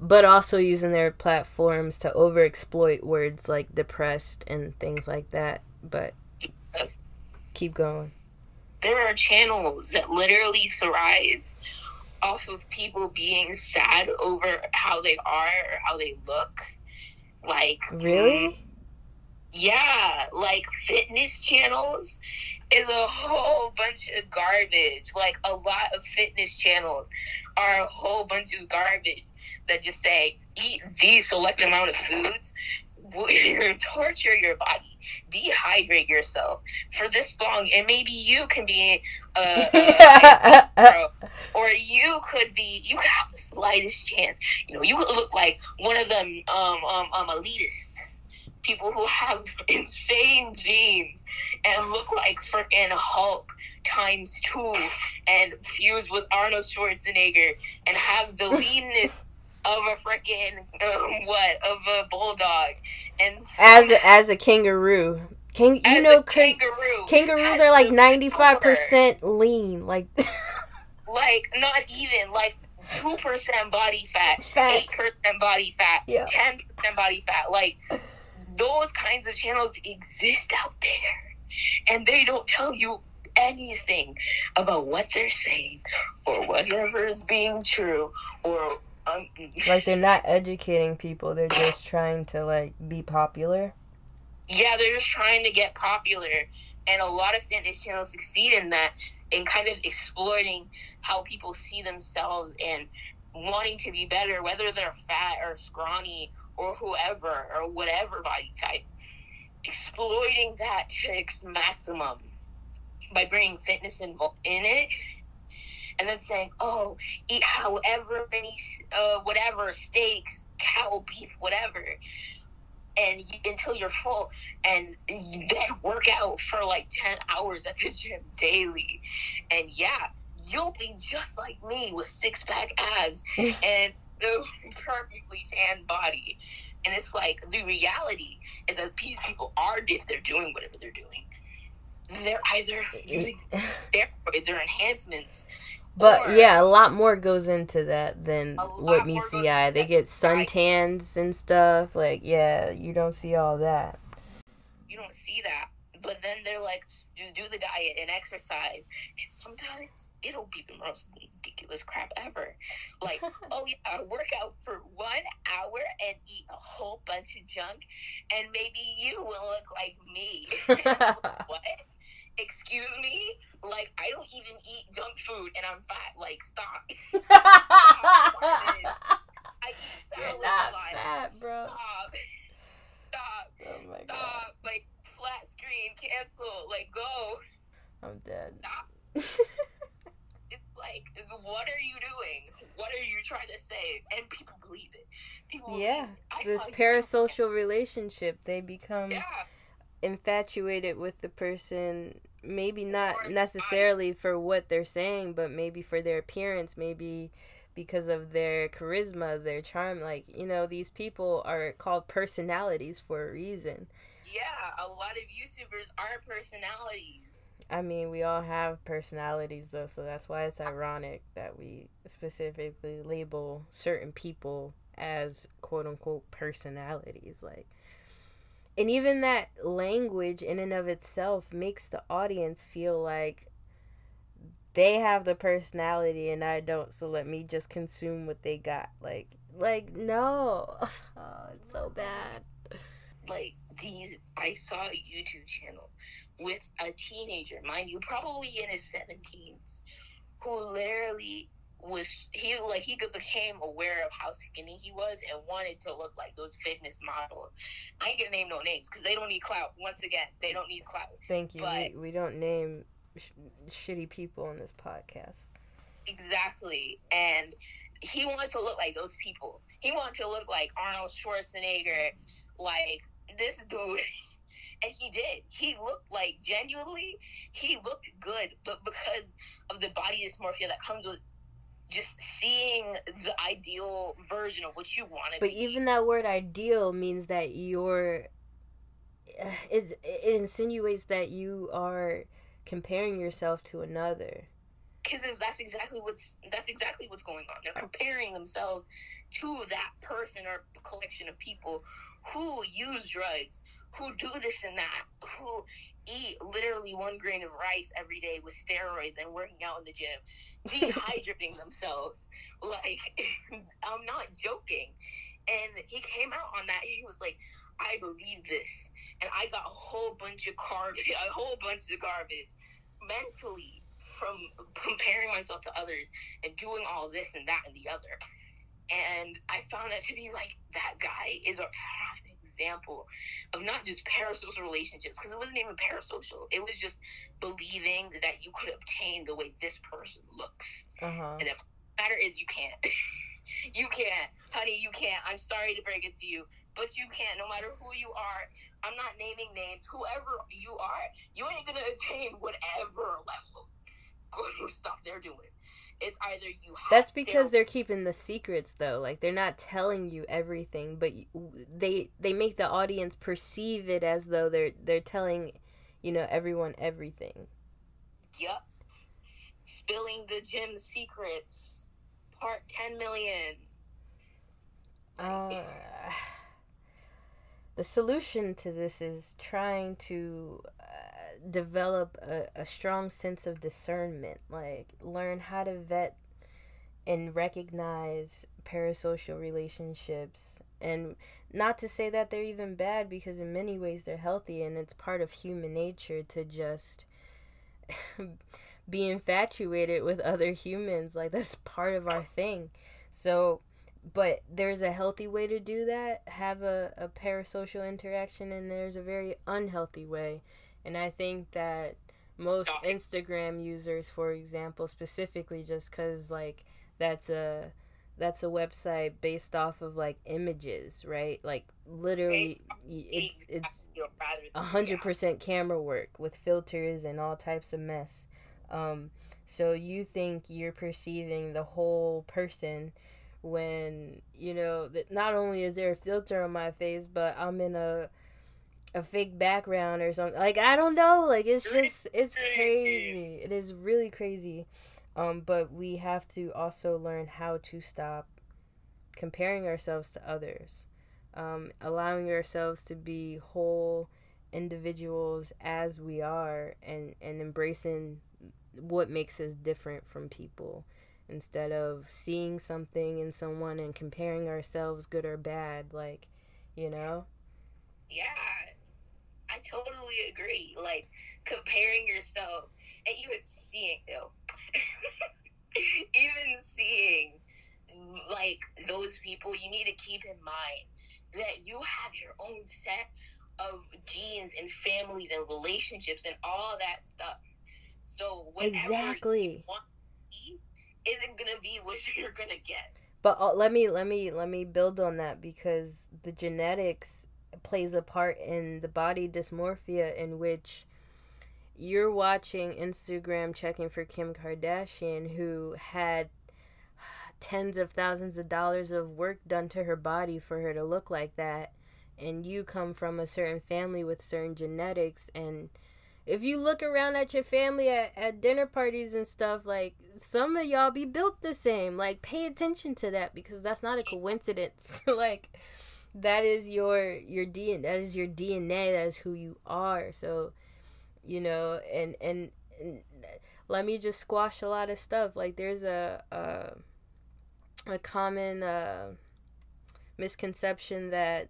[0.00, 6.14] but also using their platforms to overexploit words like depressed and things like that but
[7.54, 8.12] keep going
[8.82, 11.42] there are channels that literally thrive
[12.22, 16.60] off of people being sad over how they are or how they look.
[17.46, 18.56] Like really mm,
[19.52, 22.18] yeah, like fitness channels
[22.70, 25.12] is a whole bunch of garbage.
[25.14, 27.08] Like a lot of fitness channels
[27.56, 29.24] are a whole bunch of garbage
[29.68, 32.52] that just say eat these select amount of foods,
[33.94, 34.98] torture your body,
[35.30, 36.60] dehydrate yourself.
[36.96, 39.02] For this long, and maybe you can be
[39.36, 39.40] a,
[39.74, 41.06] a pro,
[41.54, 44.38] or you could be you have the slightest chance.
[44.66, 47.96] You know, you could look like one of them um um um elitists.
[48.62, 51.22] People who have insane genes
[51.64, 53.50] and look like freaking Hulk
[53.84, 54.74] times two
[55.26, 57.52] and fused with Arnold Schwarzenegger
[57.86, 59.12] and have the leanness
[59.68, 62.74] of a freaking um, what of a bulldog
[63.20, 65.20] and as a, as a kangaroo
[65.52, 70.06] King, you know kangaroo kangaroos are like 95% lean like
[71.08, 72.56] like not even like
[73.00, 76.26] two percent body fat, eight percent body fat, Yeah.
[76.28, 77.50] ten percent body fat.
[77.50, 77.76] Like
[78.56, 83.00] those kinds of channels exist out there, and they don't tell you
[83.36, 84.16] anything
[84.56, 85.80] about what they're saying
[86.26, 88.78] or whatever is being true or.
[89.08, 89.28] Um,
[89.66, 93.72] like they're not educating people they're just trying to like be popular
[94.48, 96.48] yeah, they're just trying to get popular,
[96.86, 98.92] and a lot of fitness channels succeed in that,
[99.30, 100.66] in kind of exploiting
[101.02, 102.86] how people see themselves and
[103.34, 108.84] wanting to be better, whether they're fat or scrawny or whoever or whatever body type.
[109.64, 112.18] Exploiting that to its maximum
[113.12, 114.10] by bringing fitness in,
[114.44, 114.88] in it.
[115.98, 116.96] And then saying, "Oh,
[117.28, 118.56] eat however many,
[118.92, 121.84] uh, whatever steaks, cow, beef, whatever,
[122.96, 124.30] and you, until you're full,
[124.64, 129.00] and you then work out for like 10 hours at the gym daily.
[129.50, 130.08] And yeah,
[130.46, 134.44] you'll be just like me with six pack abs and the
[134.84, 136.38] perfectly tan body.
[136.84, 140.90] And it's like the reality is that these people are, if they're doing whatever they're
[140.90, 141.24] doing,
[142.24, 145.44] they're either using steroids or enhancements.
[145.98, 149.70] But or- yeah, a lot more goes into that than what meets the eye.
[149.70, 150.48] They get that, right.
[150.48, 151.94] suntans and stuff.
[151.94, 153.98] Like, yeah, you don't see all that.
[154.88, 155.68] you don't see that.
[156.02, 156.82] But then they're like,
[157.16, 158.84] just do the diet and exercise.
[159.18, 162.54] And sometimes it'll be the most ridiculous crap ever.
[163.02, 167.80] Like, oh yeah, work out for one hour and eat a whole bunch of junk,
[168.32, 170.48] and maybe you will look like me.
[171.46, 171.60] what?
[172.38, 173.34] Excuse me?
[173.62, 176.14] Like, I don't even eat junk food and I'm fat.
[176.16, 176.86] Like, stop.
[179.62, 180.92] I eat You're not a lot.
[180.92, 181.66] fat, bro.
[181.66, 182.14] Stop.
[183.08, 183.50] Stop.
[183.66, 184.54] Oh my god, Stop.
[184.64, 184.86] Like,
[185.18, 186.68] flat screen, cancel.
[186.70, 187.38] Like, go.
[188.06, 188.54] I'm dead.
[190.50, 191.04] It's like,
[191.42, 192.68] what are you doing?
[192.76, 194.02] What are you trying to say?
[194.16, 195.06] And people believe it.
[195.48, 196.06] People believe Yeah,
[196.40, 196.46] it.
[196.46, 199.22] This parasocial relationship, they become Yeah.
[200.00, 202.20] infatuated with the person.
[202.42, 207.30] Maybe not necessarily for what they're saying, but maybe for their appearance, maybe
[207.74, 210.00] because of their charisma, their charm.
[210.00, 213.86] Like, you know, these people are called personalities for a reason.
[214.32, 217.22] Yeah, a lot of YouTubers are personalities.
[217.70, 223.02] I mean, we all have personalities though, so that's why it's ironic that we specifically
[223.02, 227.36] label certain people as quote unquote personalities.
[227.42, 227.66] Like,
[228.78, 233.48] and even that language in and of itself makes the audience feel like
[234.74, 238.90] they have the personality and I don't, so let me just consume what they got.
[239.00, 240.76] Like, like no,
[241.16, 242.42] oh, it's so bad.
[243.28, 245.90] like these I saw a YouTube channel
[246.38, 249.80] with a teenager, mind you, probably in his seventeens,
[250.38, 251.48] who literally
[251.82, 256.12] was he like he became aware of how skinny he was and wanted to look
[256.18, 257.50] like those fitness models.
[258.00, 259.72] I ain't gonna name no names because they don't need clout.
[259.80, 261.08] Once again, they don't need clout.
[261.28, 261.62] Thank you.
[261.62, 262.84] But- we, we don't name
[263.16, 263.30] sh-
[263.68, 265.44] shitty people on this podcast.
[266.06, 267.54] Exactly, and
[268.00, 269.60] he wanted to look like those people.
[269.80, 272.10] He wanted to look like Arnold Schwarzenegger,
[272.58, 273.02] like
[273.38, 274.00] this dude.
[274.80, 275.42] And he did.
[275.48, 277.18] He looked like genuinely,
[277.50, 279.26] he looked good, but because
[279.70, 281.18] of the body dysmorphia that comes with
[281.90, 282.84] just seeing
[283.24, 285.54] the ideal version of what you want to But be.
[285.56, 288.24] even that word ideal means that you're.
[289.42, 292.24] uh, It, it insinuates that you are
[292.66, 294.48] comparing yourself to another.
[295.02, 297.56] because that's exactly what's that's exactly what's going on.
[297.64, 298.84] They're comparing themselves
[299.40, 301.82] to that person or collection of people
[302.32, 303.60] who use drugs,
[303.98, 305.04] who do this and that,
[305.38, 305.64] who
[306.06, 309.92] eat literally one grain of rice every day with steroids and working out in the
[309.92, 310.18] gym,
[310.70, 312.22] dehydrating themselves.
[312.62, 313.02] Like
[313.84, 314.94] I'm not joking.
[315.48, 316.84] And he came out on that.
[316.84, 317.36] He was like,
[317.80, 322.00] "I believe this," and I got a whole bunch of garbage, a whole bunch of
[322.00, 322.52] garbage
[323.02, 323.82] mentally
[324.20, 324.36] from
[324.74, 326.06] comparing myself to others
[326.44, 328.14] and doing all this and that and the other.
[328.90, 331.68] And I found that to be like that guy is a
[332.58, 333.06] example
[333.54, 336.50] of not just parasocial relationships because it wasn't even parasocial.
[336.50, 336.98] It was just
[337.40, 340.66] believing that you could obtain the way this person looks.
[341.00, 341.36] Uh huh.
[341.38, 341.54] And the
[342.02, 342.82] matter is, you can't.
[343.78, 344.76] you can't, honey.
[344.82, 345.22] You can't.
[345.22, 346.44] I'm sorry to break it to you,
[346.74, 347.38] but you can't.
[347.38, 348.42] No matter who you are,
[348.82, 349.86] I'm not naming names.
[349.94, 351.06] Whoever you are,
[351.38, 353.70] you ain't gonna attain whatever level
[354.34, 355.50] of stuff they're doing.
[356.00, 356.74] It's either you.
[356.74, 359.00] Have That's because they're keeping the secrets though.
[359.00, 361.12] Like they're not telling you everything, but
[361.76, 365.52] they they make the audience perceive it as though they're they're telling,
[366.02, 367.48] you know, everyone everything.
[368.38, 368.62] Yep.
[369.66, 371.84] Spilling the gym secrets.
[372.40, 373.56] Part 10 million.
[375.18, 375.62] Uh,
[377.74, 381.07] the solution to this is trying to uh,
[381.50, 386.16] develop a, a strong sense of discernment, like learn how to vet
[387.06, 390.60] and recognize parasocial relationships.
[390.80, 391.16] And
[391.52, 394.92] not to say that they're even bad because in many ways they're healthy and it's
[394.92, 397.06] part of human nature to just
[398.90, 401.16] be infatuated with other humans.
[401.16, 402.70] Like that's part of our thing.
[403.10, 403.60] So
[404.14, 406.22] but there's a healthy way to do that.
[406.28, 410.42] Have a, a parasocial interaction and there's a very unhealthy way
[410.88, 411.96] and i think that
[412.36, 416.64] most instagram users for example specifically just because like
[416.98, 417.72] that's a
[418.18, 421.40] that's a website based off of like images right?
[421.42, 423.86] Like literally it's it's
[424.54, 428.26] a hundred percent camera work with filters and all types of mess.
[428.70, 429.10] Um,
[429.46, 432.92] so you think you're perceiving the whole person
[433.40, 437.60] when you know that not only is there a filter on my face, but I'm
[437.60, 438.10] in a
[438.94, 440.38] a fake background or something.
[440.38, 441.24] Like I don't know.
[441.28, 443.40] Like it's just it's crazy.
[443.42, 444.66] It is really crazy.
[445.16, 448.28] Um, but we have to also learn how to stop
[449.16, 450.84] comparing ourselves to others
[451.34, 454.08] um, allowing ourselves to be whole
[454.52, 458.20] individuals as we are and, and embracing
[458.80, 460.84] what makes us different from people
[461.28, 466.26] instead of seeing something in someone and comparing ourselves good or bad like
[466.74, 467.24] you know
[468.08, 468.24] Yeah,
[469.50, 470.76] I totally agree.
[470.80, 471.08] Like
[471.44, 472.70] comparing yourself
[473.06, 474.28] and even seeing, ew.
[476.14, 477.32] even seeing
[478.30, 480.86] like those people, you need to keep in mind
[481.34, 483.08] that you have your own set
[483.58, 487.38] of genes and families and relationships and all that stuff.
[488.16, 490.58] So exactly want to be
[491.10, 492.98] isn't gonna be what you're gonna get.
[493.22, 497.26] but uh, let me let me let me build on that because the genetics
[497.62, 500.86] plays a part in the body dysmorphia in which
[501.76, 506.28] you're watching Instagram checking for Kim Kardashian who had
[507.40, 511.10] tens of thousands of dollars of work done to her body for her to look
[511.10, 511.72] like that.
[512.18, 515.30] And you come from a certain family with certain genetics.
[515.34, 515.68] And
[516.26, 520.56] if you look around at your family at, at dinner parties and stuff like some
[520.56, 521.96] of y'all be built the same.
[521.96, 525.02] Like pay attention to that because that's not a coincidence.
[525.06, 525.50] Like
[526.22, 530.52] that is your your DNA that is your DNA that is who you are so
[531.24, 532.50] you know and and,
[532.80, 533.00] and
[533.68, 539.12] let me just squash a lot of stuff like there's a a, a common uh,
[540.16, 541.48] misconception that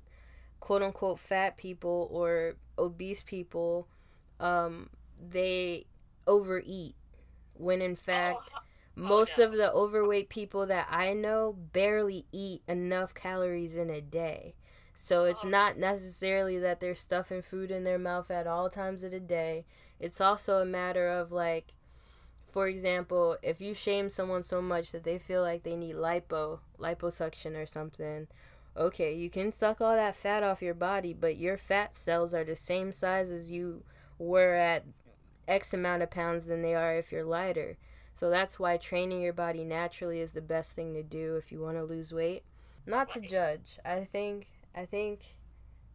[0.60, 3.88] quote unquote fat people or obese people
[4.40, 4.88] um
[5.30, 5.84] they
[6.26, 6.94] overeat
[7.54, 8.52] when in fact
[8.98, 9.44] most no.
[9.44, 14.54] of the overweight people that I know barely eat enough calories in a day.
[15.00, 15.24] So oh.
[15.26, 15.48] it's Oh.
[15.48, 19.64] not necessarily that they're stuffing food in their mouth at all times of the day.
[20.00, 21.74] It's also a matter of like
[22.46, 26.60] for example, if you shame someone so much that they feel like they need lipo,
[26.78, 28.26] liposuction or something,
[28.74, 32.44] okay, you can suck all that fat off your body, but your fat cells are
[32.44, 33.84] the same size as you
[34.18, 34.84] were at
[35.46, 37.76] X amount of pounds than they are if you're lighter.
[38.14, 41.60] So that's why training your body naturally is the best thing to do if you
[41.60, 42.44] want to lose weight.
[42.86, 43.78] Not to judge.
[43.84, 44.48] I think
[44.78, 45.34] I think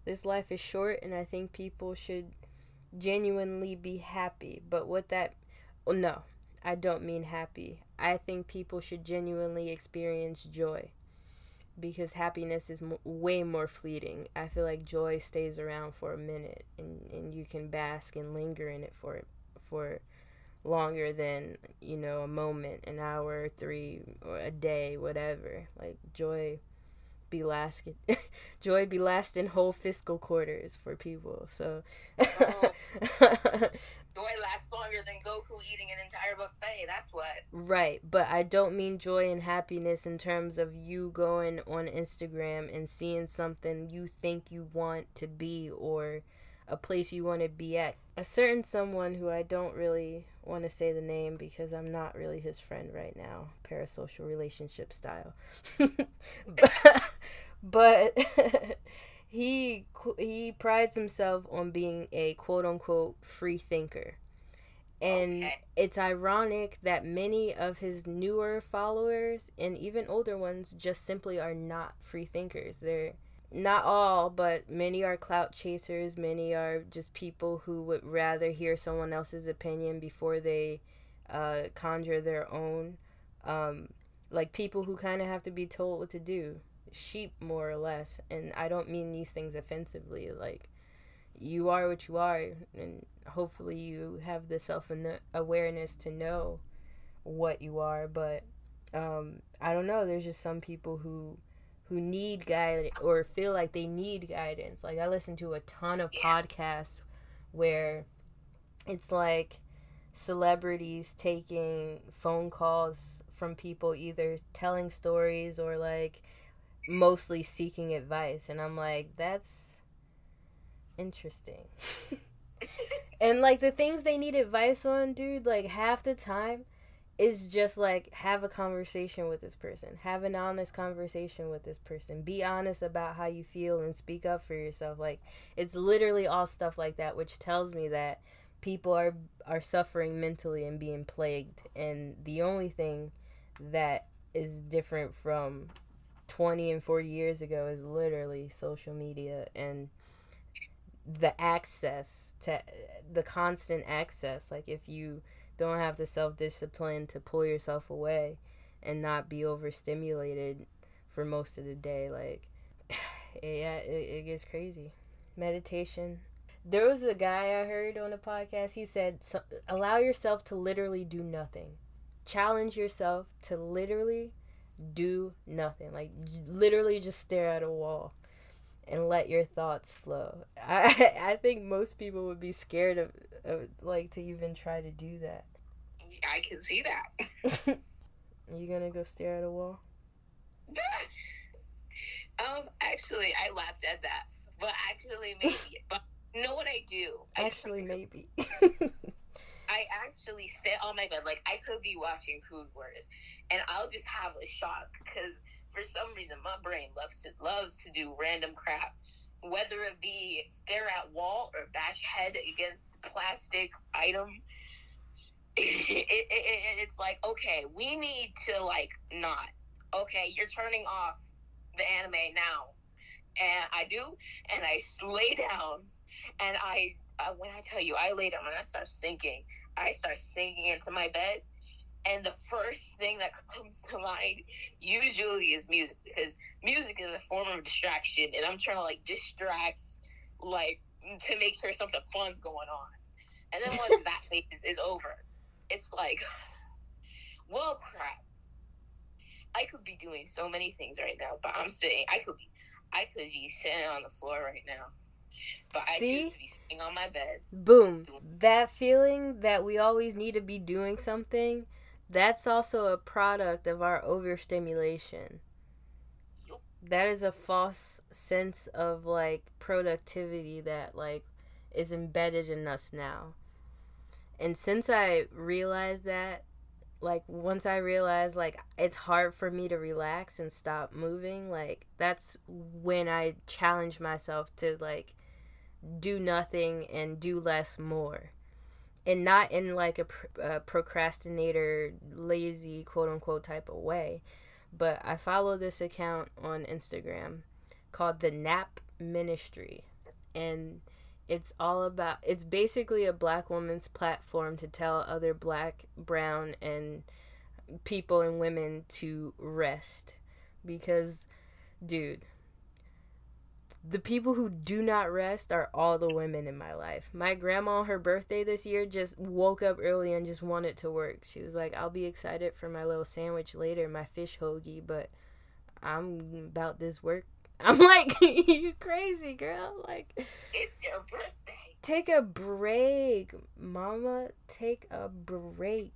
[0.04, 2.32] this life is short and I think people should
[2.98, 4.62] genuinely be happy.
[4.70, 5.36] But what that
[5.88, 6.24] oh, no,
[6.66, 7.80] I don't mean happy.
[7.98, 10.90] I think people should genuinely experience joy
[11.80, 14.28] because happiness is way more fleeting.
[14.36, 18.34] I feel like joy stays around for a minute and, and you can bask and
[18.34, 19.22] linger in it for
[19.70, 20.00] for
[20.66, 25.70] longer than, you know, a moment, an hour, three, or a day, whatever.
[25.80, 26.60] Like joy
[27.34, 27.96] be lasting
[28.62, 31.48] joy be lasting whole fiscal quarters for people.
[31.50, 31.82] So
[34.16, 36.86] Joy lasts longer than Goku eating an entire buffet.
[36.86, 37.26] That's what.
[37.52, 42.76] Right, but I don't mean joy and happiness in terms of you going on Instagram
[42.76, 46.22] and seeing something you think you want to be or
[46.68, 47.96] a place you want to be at.
[48.16, 52.16] A certain someone who I don't really want to say the name because I'm not
[52.16, 55.34] really his friend right now, parasocial relationship style.
[55.80, 57.04] but
[57.64, 58.18] but
[59.28, 59.86] he
[60.20, 64.16] he prides himself on being a quote unquote free thinker.
[65.02, 65.60] And Okay.
[65.76, 71.54] it's ironic that many of his newer followers and even older ones just simply are
[71.56, 72.78] not free thinkers.
[72.78, 73.14] They're
[73.52, 76.18] not all, but many are clout chasers.
[76.18, 80.82] Many are just people who would rather hear someone else's opinion before they
[81.30, 82.98] uh, conjure their own.
[83.44, 83.90] Um,
[84.32, 86.62] like people who kind of have to be told what to do.
[86.94, 88.20] Sheep, more or less.
[88.32, 90.32] And I don't mean these things offensively.
[90.32, 90.70] Like,
[91.40, 92.44] you are what you are,
[92.78, 94.92] and hopefully you have the self
[95.34, 96.60] awareness to know
[97.24, 98.08] what you are.
[98.08, 98.44] But
[98.94, 100.06] um, I don't know.
[100.06, 101.38] There's just some people who
[101.90, 104.84] who need guidance or feel like they need guidance.
[104.84, 106.42] Like I listen to a ton of Yeah.
[106.42, 107.02] podcasts
[107.52, 108.06] where
[108.88, 109.60] it's like
[110.14, 116.22] celebrities taking phone calls from people either telling stories or like
[116.88, 119.78] mostly seeking advice and I'm like that's
[120.98, 121.66] interesting.
[123.22, 126.66] and like the things they need advice on, dude, like half the time
[127.18, 129.90] is just like have a conversation with this person.
[130.02, 132.22] Have an honest conversation with this person.
[132.22, 135.00] Be honest about how you feel and speak up for yourself.
[135.00, 135.22] Like
[135.56, 138.22] it's literally all stuff like that which tells me that
[138.62, 139.14] people are
[139.46, 143.12] are suffering mentally and being plagued and the only thing
[143.60, 145.68] that is different from
[146.28, 149.90] 20 and 40 years ago is literally social media and
[151.06, 152.62] the access to
[153.12, 154.52] the constant access.
[154.52, 155.22] Like if you
[155.58, 158.38] don't have the self-discipline to pull yourself away
[158.82, 160.66] and not be overstimulated
[161.12, 162.42] for most of the day like
[163.44, 164.92] yeah it, it gets crazy.
[165.36, 166.20] Meditation.
[166.66, 169.20] There was a guy i heard on a podcast he said
[169.68, 171.72] allow yourself to literally do nothing.
[172.26, 174.32] Challenge yourself to literally
[174.94, 175.92] do nothing.
[175.92, 176.12] Like
[176.48, 178.14] literally just stare at a wall
[178.88, 180.46] and let your thoughts flow.
[180.62, 183.12] I i think most people would be scared of,
[183.46, 185.46] of like to even try to do that.
[186.32, 187.78] I can see that.
[188.58, 189.80] you gonna go stare at a wall?
[192.40, 194.26] Um, actually, I laughed at that,
[194.60, 195.84] but actually, maybe.
[195.88, 196.02] but
[196.34, 197.22] you know what I do?
[197.38, 198.28] I actually maybe.
[199.70, 203.06] I actually sit on my bed, like I could be watching Food Wars,
[203.54, 205.38] and I'll just have a shock because
[205.78, 208.98] for some reason my brain loves to loves to do random crap,
[209.46, 214.28] whether it be stare at wall or bash head against plastic item.
[215.56, 219.54] It, it, it, it's like okay, we need to like not
[219.94, 220.34] okay.
[220.36, 221.22] You're turning off
[221.78, 222.74] the anime now,
[223.38, 224.18] and I do,
[224.50, 225.86] and I lay down,
[226.40, 229.44] and I uh, when I tell you I lay down and I start sinking,
[229.78, 231.46] I start sinking into my bed,
[232.06, 234.42] and the first thing that comes to mind
[234.80, 236.34] usually is music because
[236.64, 239.82] music is a form of distraction, and I'm trying to like distract,
[240.42, 240.80] like
[241.28, 242.92] to make sure something fun's going on,
[243.54, 245.16] and then once that phase is over,
[245.70, 246.20] it's like,
[247.50, 248.24] well, crap.
[249.56, 252.06] I could be doing so many things right now, but I'm sitting.
[252.10, 252.50] I could be,
[252.92, 254.88] I could be sitting on the floor right now,
[255.72, 256.24] but I See?
[256.24, 257.40] choose to be sitting on my bed.
[257.52, 258.08] boom
[258.40, 261.66] that feeling that we always need to be doing something
[262.14, 265.40] that's also a product of our overstimulation.
[266.82, 271.26] That is a false sense of like productivity that like
[271.72, 273.34] is embedded in us now.
[274.40, 276.44] And since I realized that,
[277.02, 281.88] like once I realized like it's hard for me to relax and stop moving, like
[281.98, 285.16] that's when I challenge myself to like
[286.00, 288.33] do nothing and do less more
[289.06, 294.22] and not in like a, pr- a procrastinator lazy quote unquote type of way.
[294.76, 297.42] But i follow this account on instagram
[297.92, 299.84] called the nap ministry
[300.34, 300.82] and
[301.28, 307.04] it's all about it's basically a black woman's platform to tell other black brown and
[307.84, 310.16] people and women to rest.
[310.66, 311.28] Because
[311.86, 312.26] dude
[313.86, 317.10] the people who do not rest are all the women in my life.
[317.14, 320.90] My grandma on her birthday this year just woke up early and just wanted to
[320.92, 321.20] work.
[321.24, 325.10] She was like, I'll be excited for my little sandwich later, my fish hoagie, but
[325.82, 327.26] I'm about this work.
[327.60, 329.74] I'm like, you crazy, girl.
[329.88, 330.14] Like,
[330.54, 331.76] It's your birthday.
[331.82, 334.30] take a break, mama.
[334.48, 335.92] Take a break.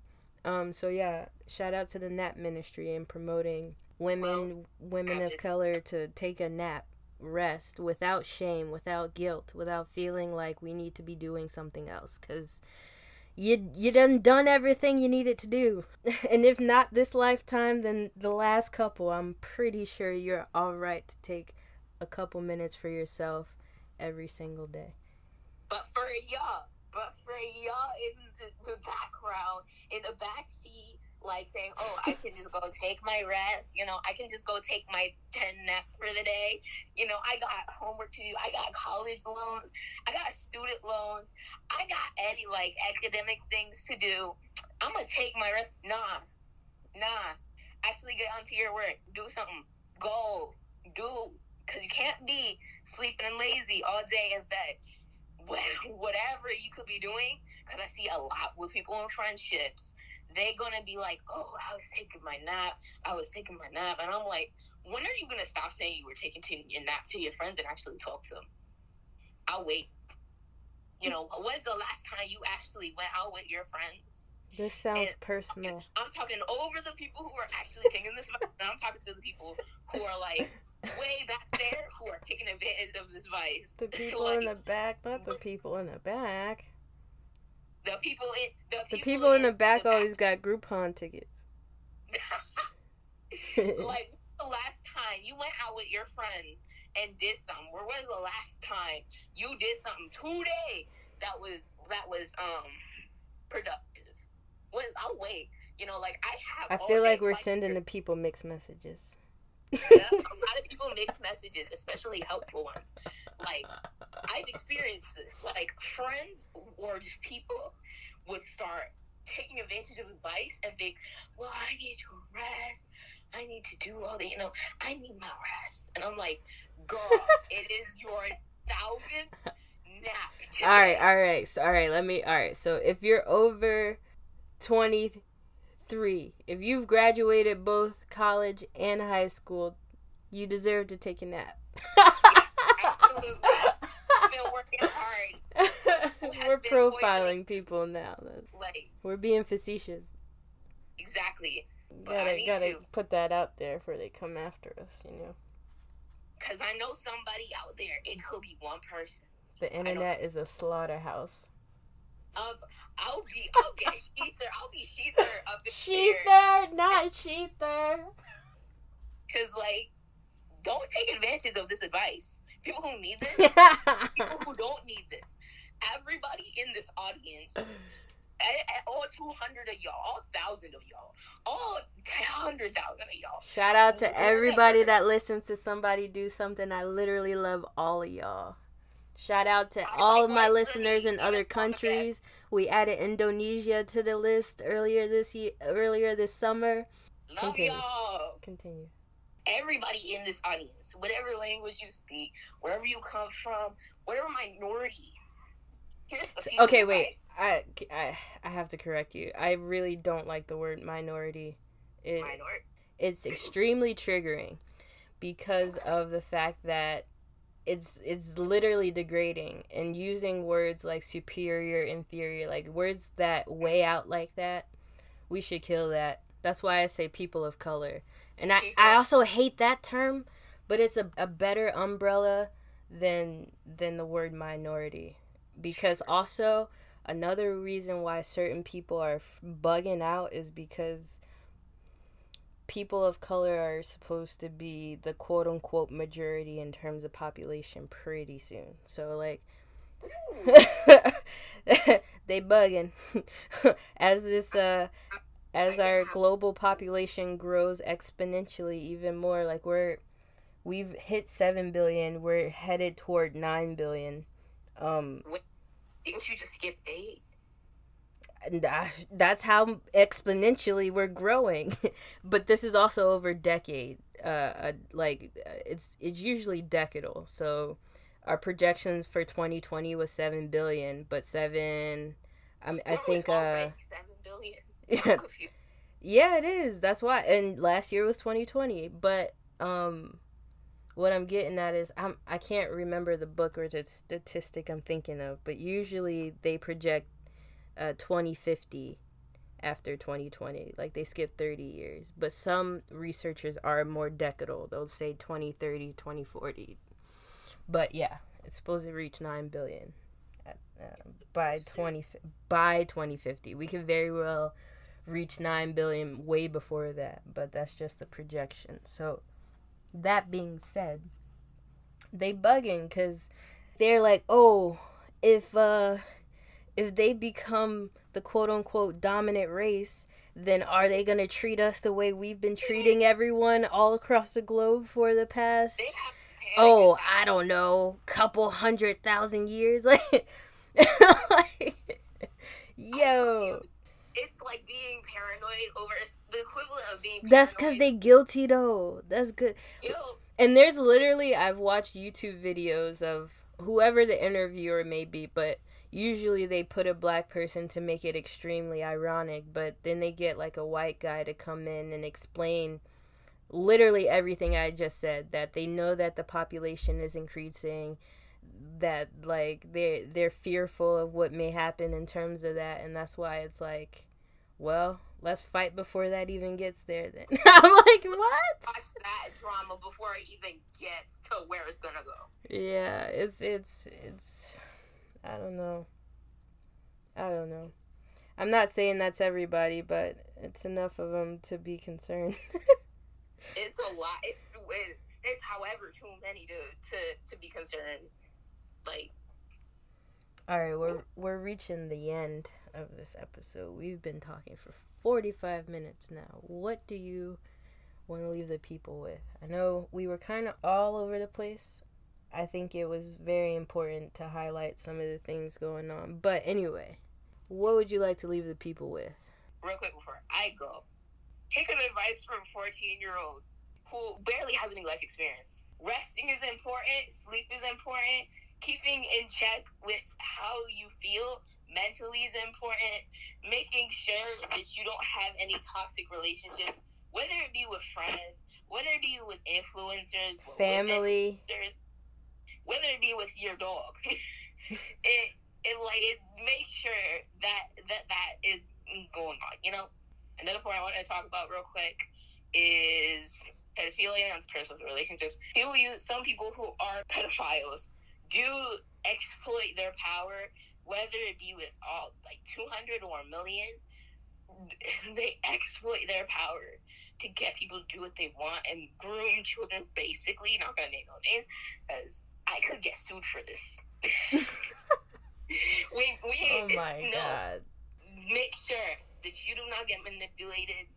[0.45, 5.79] Um, so yeah, shout out to the nap ministry and promoting women women of color
[5.81, 6.85] to take a nap,
[7.19, 12.17] rest without shame, without guilt, without feeling like we need to be doing something else
[12.17, 12.61] cuz
[13.37, 15.85] you you done done everything you needed to do.
[16.31, 21.07] and if not this lifetime, then the last couple, I'm pretty sure you're all right
[21.07, 21.55] to take
[22.01, 23.55] a couple minutes for yourself
[23.99, 24.95] every single day.
[25.69, 30.97] But for y'all, but for y'all in the, the background, in the back seat,
[31.27, 34.47] like saying, "Oh, I can just go take my rest." You know, I can just
[34.47, 36.63] go take my ten naps for the day.
[36.95, 38.33] You know, I got homework to do.
[38.39, 39.67] I got college loans.
[40.07, 41.27] I got student loans.
[41.69, 44.31] I got any like academic things to do.
[44.79, 45.75] I'm gonna take my rest.
[45.83, 46.23] Nah,
[46.95, 47.35] nah.
[47.83, 48.97] Actually, get onto your work.
[49.13, 49.67] Do something.
[49.99, 50.55] Go.
[50.95, 51.35] Do.
[51.67, 52.57] Cause you can't be
[52.95, 54.79] sleeping and lazy all day in bed
[55.47, 59.93] whatever you could be doing, because I see a lot with people in friendships,
[60.37, 62.77] they're gonna be like, "Oh, I was taking my nap.
[63.03, 66.05] I was taking my nap," and I'm like, "When are you gonna stop saying you
[66.05, 68.45] were taking to your nap to your friends and actually talk to them?"
[69.47, 69.89] I'll wait.
[71.01, 74.01] You know, when's the last time you actually went out with your friends?
[74.57, 75.83] This sounds And- personal.
[75.95, 79.21] I'm talking over the people who are actually taking this, and I'm talking to the
[79.21, 79.57] people
[79.93, 80.49] who are like
[80.99, 83.67] way back there who are taking advantage of this vice.
[83.77, 86.65] The people Like, in the back, not the people in the back.
[87.87, 91.43] The people in the The people, people in the back always got Groupon tickets.
[93.57, 96.59] like the last time you went out with your friends
[96.95, 97.71] and did something?
[97.71, 99.01] Where was the last time
[99.35, 100.87] you did something today
[101.21, 102.69] that was that was um
[103.49, 104.03] productive?
[104.73, 105.49] I'll wait.
[105.79, 106.79] You know, like I have.
[106.81, 107.79] I feel like we're sending here.
[107.79, 109.17] the people mixed messages.
[109.71, 112.85] Yeah, a lot of people mix messages, especially helpful ones.
[113.39, 113.65] Like
[114.13, 115.33] I've experienced this.
[115.43, 116.45] Like friends
[116.77, 117.73] or just people
[118.27, 118.91] would start
[119.25, 120.95] taking advantage of advice and think,
[121.37, 122.81] "Well, I need to rest.
[123.33, 124.51] I need to do all the, you know,
[124.81, 126.41] I need my rest." And I'm like,
[126.87, 126.99] "Girl,
[127.49, 128.23] it is your
[128.67, 131.91] thousandth nap." today." all right, all right, so, all right.
[131.91, 132.23] Let me.
[132.23, 133.97] All right, so if you're over
[134.59, 135.11] twenty
[135.87, 139.75] three, if you've graduated both college and high school,
[140.31, 141.57] you deserve to take a nap.
[141.97, 143.31] Absolutely.
[144.31, 145.36] Been working hard.
[146.21, 148.15] We're profiling people now.
[148.59, 150.05] Like We're being facetious.
[150.97, 151.65] exactly.
[152.05, 152.79] But Gotta need gotta to.
[152.91, 155.03] put that out there before they come after us.
[155.05, 155.35] You know,
[156.37, 157.99] Because I know somebody out there.
[158.05, 159.19] It could be one person.
[159.59, 161.47] the internet is a slaughterhouse.
[162.35, 162.53] Um,
[162.99, 164.47] I'll be, I'll get Sheether.
[164.61, 166.13] I'll be Sheether up in there.
[166.25, 167.99] Sheether, not Sheether.
[169.25, 169.89] Because, like,
[170.63, 172.27] don't take advantage of this advice.
[172.63, 173.35] People who need this,
[174.17, 175.21] people who don't need this.
[175.95, 181.15] Everybody in this audience, a- a- all 200 of y'all, all 1,000 of y'all,
[181.45, 183.41] all 100,000 of y'all.
[183.53, 186.71] Shout out to everybody that listens to somebody do something.
[186.71, 188.55] I literally love all of y'all.
[189.15, 191.49] Shout out to all of my listeners in other even on the best.
[191.49, 192.21] countries.
[192.51, 196.85] We added Indonesia to the list earlier this year, earlier this summer.
[197.29, 197.71] Love Continue.
[197.71, 198.37] y'all.
[198.41, 198.87] Continue.
[199.47, 203.73] Everybody in this audience, whatever language you speak, wherever you come from,
[204.05, 205.13] whatever minority.
[205.13, 205.96] Here's the piece of
[206.59, 207.17] Okay, wait.
[207.37, 209.31] I, I I have to correct you.
[209.37, 211.57] I really don't like the word minority.
[212.03, 212.65] It, Minority.
[212.99, 214.57] it's extremely triggering
[215.19, 217.05] because of the fact that
[217.65, 224.09] it's it's literally degrading and using words like superior inferior like words that weigh out
[224.09, 224.67] like that
[225.29, 226.21] We should kill that.
[226.43, 228.03] That's why I say people of color.
[228.37, 230.25] And I, I also hate that term,
[230.67, 232.49] but it's a, a better umbrella
[232.91, 235.17] than than the word minority.
[235.59, 236.69] Because also
[237.05, 241.19] another reason why certain people are bugging out is because
[242.67, 247.87] people of color are supposed to be the quote unquote majority in terms of population
[247.87, 248.75] pretty soon.
[248.83, 249.41] So like
[252.27, 252.91] they bugging
[253.97, 254.87] as this uh
[255.53, 259.97] as our global population grows exponentially even more like we're
[260.63, 264.25] we've hit 7 billion we're headed toward 9 billion
[264.79, 265.23] um
[266.05, 267.21] Didn't you just skip eight?
[268.45, 271.75] and tha- that's how exponentially we're growing.
[272.23, 277.27] But this is also over decade uh, uh like uh, it's it's usually decadal.
[277.29, 277.77] So
[278.25, 282.15] our projections for 2020 was 7 billion but 7
[282.65, 284.59] i, mean, I think uh seven billion.
[284.89, 285.17] yeah,
[286.01, 286.79] yeah it is.
[286.79, 290.19] That's why and last year was 2020 but um
[290.97, 294.81] what i'm getting at is i'm i can't remember the book or the statistic i'm
[294.81, 297.07] thinking of but usually they project
[297.77, 298.97] uh 2050
[299.63, 302.13] after 2020 like they skip 30 years.
[302.17, 304.69] But some researchers are more decadal.
[304.69, 306.77] They'll say 2030 2040
[307.69, 309.93] but yeah it's supposed to reach 9 billion
[310.45, 312.05] at, uh, by 20
[312.47, 314.53] by 2050 we could very well
[315.05, 318.79] reach 9 billion way before that but that's just the projection.
[318.83, 319.21] So
[319.93, 321.01] that being said
[322.13, 323.29] they bugging because
[323.77, 324.79] they're like oh
[325.21, 325.97] if uh
[326.75, 331.91] if they become the quote unquote dominant race then are they gonna treat us the
[331.91, 336.53] way we've been treating everyone all across the globe for the past They have panic
[336.57, 339.85] oh i don't know couple hundred thousand years?
[339.97, 340.27] Like,
[341.31, 342.01] like
[342.77, 343.61] yo.
[344.15, 345.93] It's like being paranoid over
[346.31, 347.21] the equivalent of being.
[347.23, 349.01] that's because they guilty though.
[349.07, 349.55] That's good.
[350.39, 355.57] And there's literally i've watched youtube videos of whoever the interviewer may be but
[355.89, 360.37] usually they put a black person to make it extremely ironic but then they get
[360.37, 362.79] like a white guy to come in and explain
[363.49, 367.97] literally everything i just said that they know that the population is increasing
[368.79, 373.17] that like they're they're fearful of what may happen in terms of that and that's
[373.17, 374.05] why it's like
[374.59, 378.17] well let's fight before that even gets there then i'm like what
[378.65, 382.55] Watch that drama before it even gets to where it's gonna go.
[382.55, 384.53] Yeah, it's it's it's
[385.23, 385.85] I don't know.
[387.15, 387.71] I don't know.
[388.37, 392.35] I'm not saying that's everybody, but it's enough of them to be concerned.
[393.55, 394.17] It's a lot.
[394.23, 394.39] It's
[395.23, 396.53] it's however too many to
[396.89, 396.97] to
[397.31, 398.09] to be concerned.
[398.85, 399.11] Like
[400.49, 403.77] All right, we're we're reaching the end of this episode.
[403.77, 404.73] We've been talking for
[405.07, 406.27] 45 minutes now.
[406.41, 407.37] What do you
[408.09, 409.23] want to leave the people with?
[409.41, 411.79] I know we were kind of all over the place.
[412.35, 416.19] I think it was very important to highlight some of the things going on.
[416.21, 416.97] But anyway,
[417.47, 419.13] what would you like to leave the people with?
[419.63, 420.83] real quick before I go,
[421.55, 422.67] take an advice from a 14
[422.99, 423.47] year old
[423.87, 425.63] who barely has any life experience.
[425.79, 427.15] Resting is important.
[427.23, 428.27] Sleep is important.
[428.59, 431.39] Keeping in check with how you feel
[431.71, 433.07] mentally is important.
[433.43, 436.77] Making sure that you don't have any toxic relationships,
[437.11, 438.35] whether it be with friends,
[438.67, 441.39] whether it be with influencers, with Family.
[441.47, 441.75] influencers,
[442.65, 443.93] whether it be with your dog.
[444.69, 445.27] it
[445.63, 447.07] it like it makes sure
[447.41, 448.61] that that that is
[449.13, 449.55] going on.
[449.63, 449.87] You know.
[450.39, 451.97] Another point I wanted to talk about real quick
[452.53, 453.25] is
[453.73, 455.33] pedophilia and personal relationships.
[455.53, 457.89] People use some people who are pedophiles
[458.29, 458.45] do
[459.05, 460.51] exploit their power,
[460.87, 463.69] whether it be with all like two hundred or a million.
[465.15, 466.79] They exploit their power
[467.21, 469.85] to get people to do what they want and groom children.
[469.95, 471.47] Basically, not gonna name no names,
[471.87, 473.63] because I could get sued for this.
[475.95, 477.61] we we Oh my no god.
[478.31, 480.87] make sure that you do not get manipulated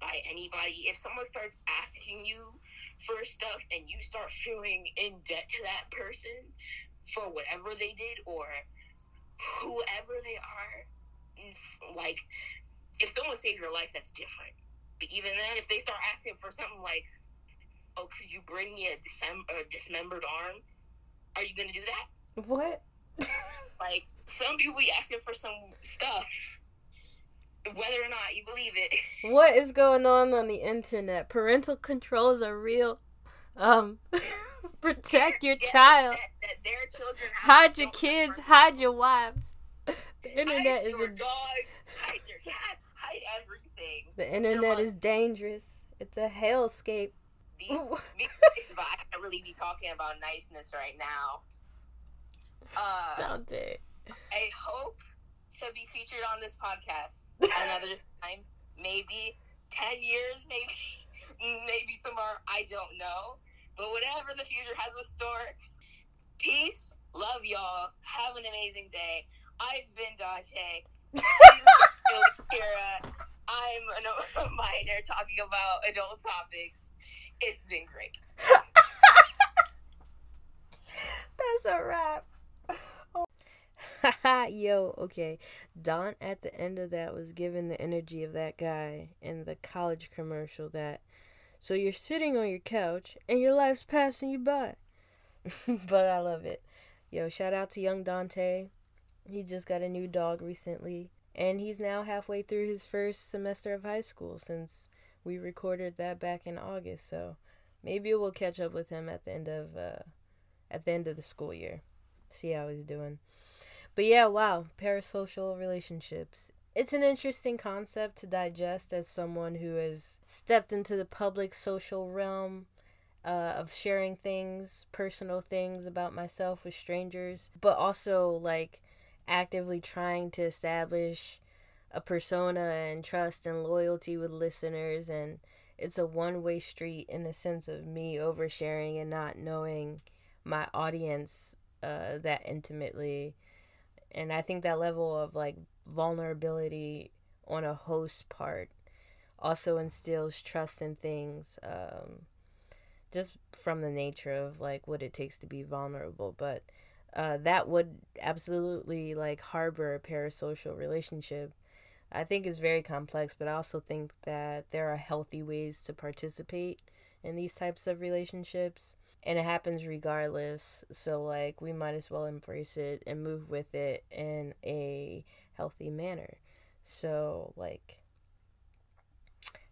[0.00, 0.88] by anybody.
[0.88, 2.58] If someone starts asking you
[3.06, 6.52] for stuff and you start feeling in debt to that person
[7.14, 8.46] for whatever they did or
[9.62, 10.76] whoever they are,
[11.96, 12.18] like
[13.00, 14.54] if someone saved your life, that's different.
[15.00, 17.04] But even then, if they start asking for something like,
[17.96, 20.60] "Oh, could you bring me a, disem- a dismembered arm?"
[21.36, 22.06] Are you gonna do that?
[22.46, 22.82] What?
[23.80, 26.26] Like some people be asking for some stuff,
[27.64, 28.92] whether or not you believe it.
[29.32, 31.28] what is going on on the internet?
[31.28, 33.00] Parental controls are real.
[33.56, 33.98] Um,
[34.80, 36.14] protect your Yeah, child.
[36.14, 38.38] That, that their children have Hide your kids.
[38.40, 39.46] Hide your wives.
[40.22, 41.60] The internet hide is a dog.
[41.98, 42.76] Hide your cat.
[42.94, 44.12] Hide everything.
[44.16, 45.64] The internet is dangerous.
[45.98, 47.12] It's a hellscape.
[47.58, 47.70] These,
[48.18, 51.40] these I can't really be talking about niceness right now.
[52.76, 53.78] Uh, Dante.
[54.08, 55.00] I hope
[55.60, 58.44] to be featured on this podcast another time.
[58.76, 59.36] Maybe
[59.70, 60.72] ten years, maybe
[61.66, 62.38] maybe tomorrow.
[62.48, 63.36] I don't know.
[63.80, 65.56] But whatever the future has in store.
[66.36, 66.92] Peace.
[67.14, 67.88] Love y'all.
[68.02, 69.24] Have an amazing day.
[69.58, 70.84] I've been Dante.
[72.52, 73.00] Kira.
[73.48, 73.84] I'm
[74.36, 76.76] a minor talking about adult topics.
[77.40, 78.18] It's been great.
[81.38, 82.26] That's a wrap.
[83.14, 83.24] Oh.
[84.50, 85.38] Yo, okay.
[85.80, 89.56] Don at the end of that was given the energy of that guy in the
[89.56, 91.00] college commercial that
[91.60, 94.76] so you're sitting on your couch and your life's passing you by.
[95.88, 96.62] but I love it.
[97.10, 98.70] Yo, shout out to young Dante.
[99.24, 103.74] He just got a new dog recently and he's now halfway through his first semester
[103.74, 104.88] of high school since
[105.22, 107.08] we recorded that back in August.
[107.10, 107.36] So
[107.84, 110.02] maybe we'll catch up with him at the end of uh
[110.70, 111.82] at the end of the school year.
[112.30, 113.18] See how he's doing.
[113.94, 116.52] But yeah, wow, parasocial relationships.
[116.74, 122.10] It's an interesting concept to digest as someone who has stepped into the public social
[122.10, 122.66] realm
[123.24, 128.80] uh, of sharing things, personal things about myself with strangers, but also like
[129.26, 131.40] actively trying to establish
[131.92, 135.40] a persona and trust and loyalty with listeners and
[135.76, 140.00] it's a one-way street in the sense of me oversharing and not knowing
[140.44, 143.34] my audience uh, that intimately
[144.12, 145.56] and i think that level of like
[145.86, 147.10] vulnerability
[147.46, 148.68] on a host part
[149.38, 152.26] also instills trust in things um,
[153.12, 156.62] just from the nature of like what it takes to be vulnerable but
[157.14, 161.52] uh, that would absolutely like harbor a parasocial relationship.
[162.12, 165.92] I think it's very complex but i also think that there are healthy ways to
[165.92, 166.80] participate
[167.22, 172.26] in these types of relationships and it happens regardless so like we might as well
[172.26, 175.24] embrace it and move with it in a
[175.56, 176.34] healthy manner.
[176.84, 177.98] So like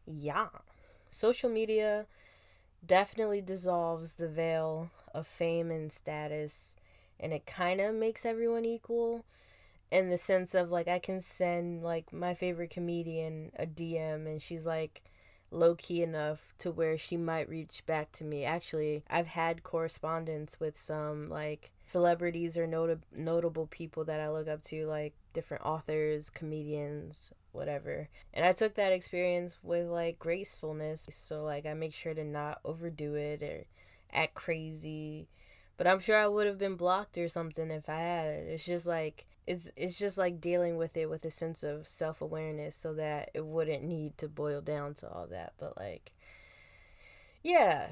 [0.07, 0.49] yeah.
[1.11, 2.07] Social media
[2.86, 6.76] definitely dissolves the veil of fame and status
[7.18, 9.24] and it kind of makes everyone equal
[9.90, 14.40] in the sense of like I can send like my favorite comedian a DM and
[14.40, 15.03] she's like
[15.51, 18.44] low key enough to where she might reach back to me.
[18.44, 24.49] Actually, I've had correspondence with some like celebrities or nota- notable people that I look
[24.49, 28.09] up to, like different authors, comedians, whatever.
[28.34, 31.07] And I took that experience with like gracefulness.
[31.11, 33.64] So, like, I make sure to not overdo it or
[34.12, 35.28] act crazy.
[35.76, 38.49] But I'm sure I would have been blocked or something if I had it.
[38.49, 42.20] It's just like it's it's just like dealing with it with a sense of self
[42.20, 45.55] awareness so that it wouldn't need to boil down to all that.
[45.59, 46.12] But like
[47.42, 47.88] yeah.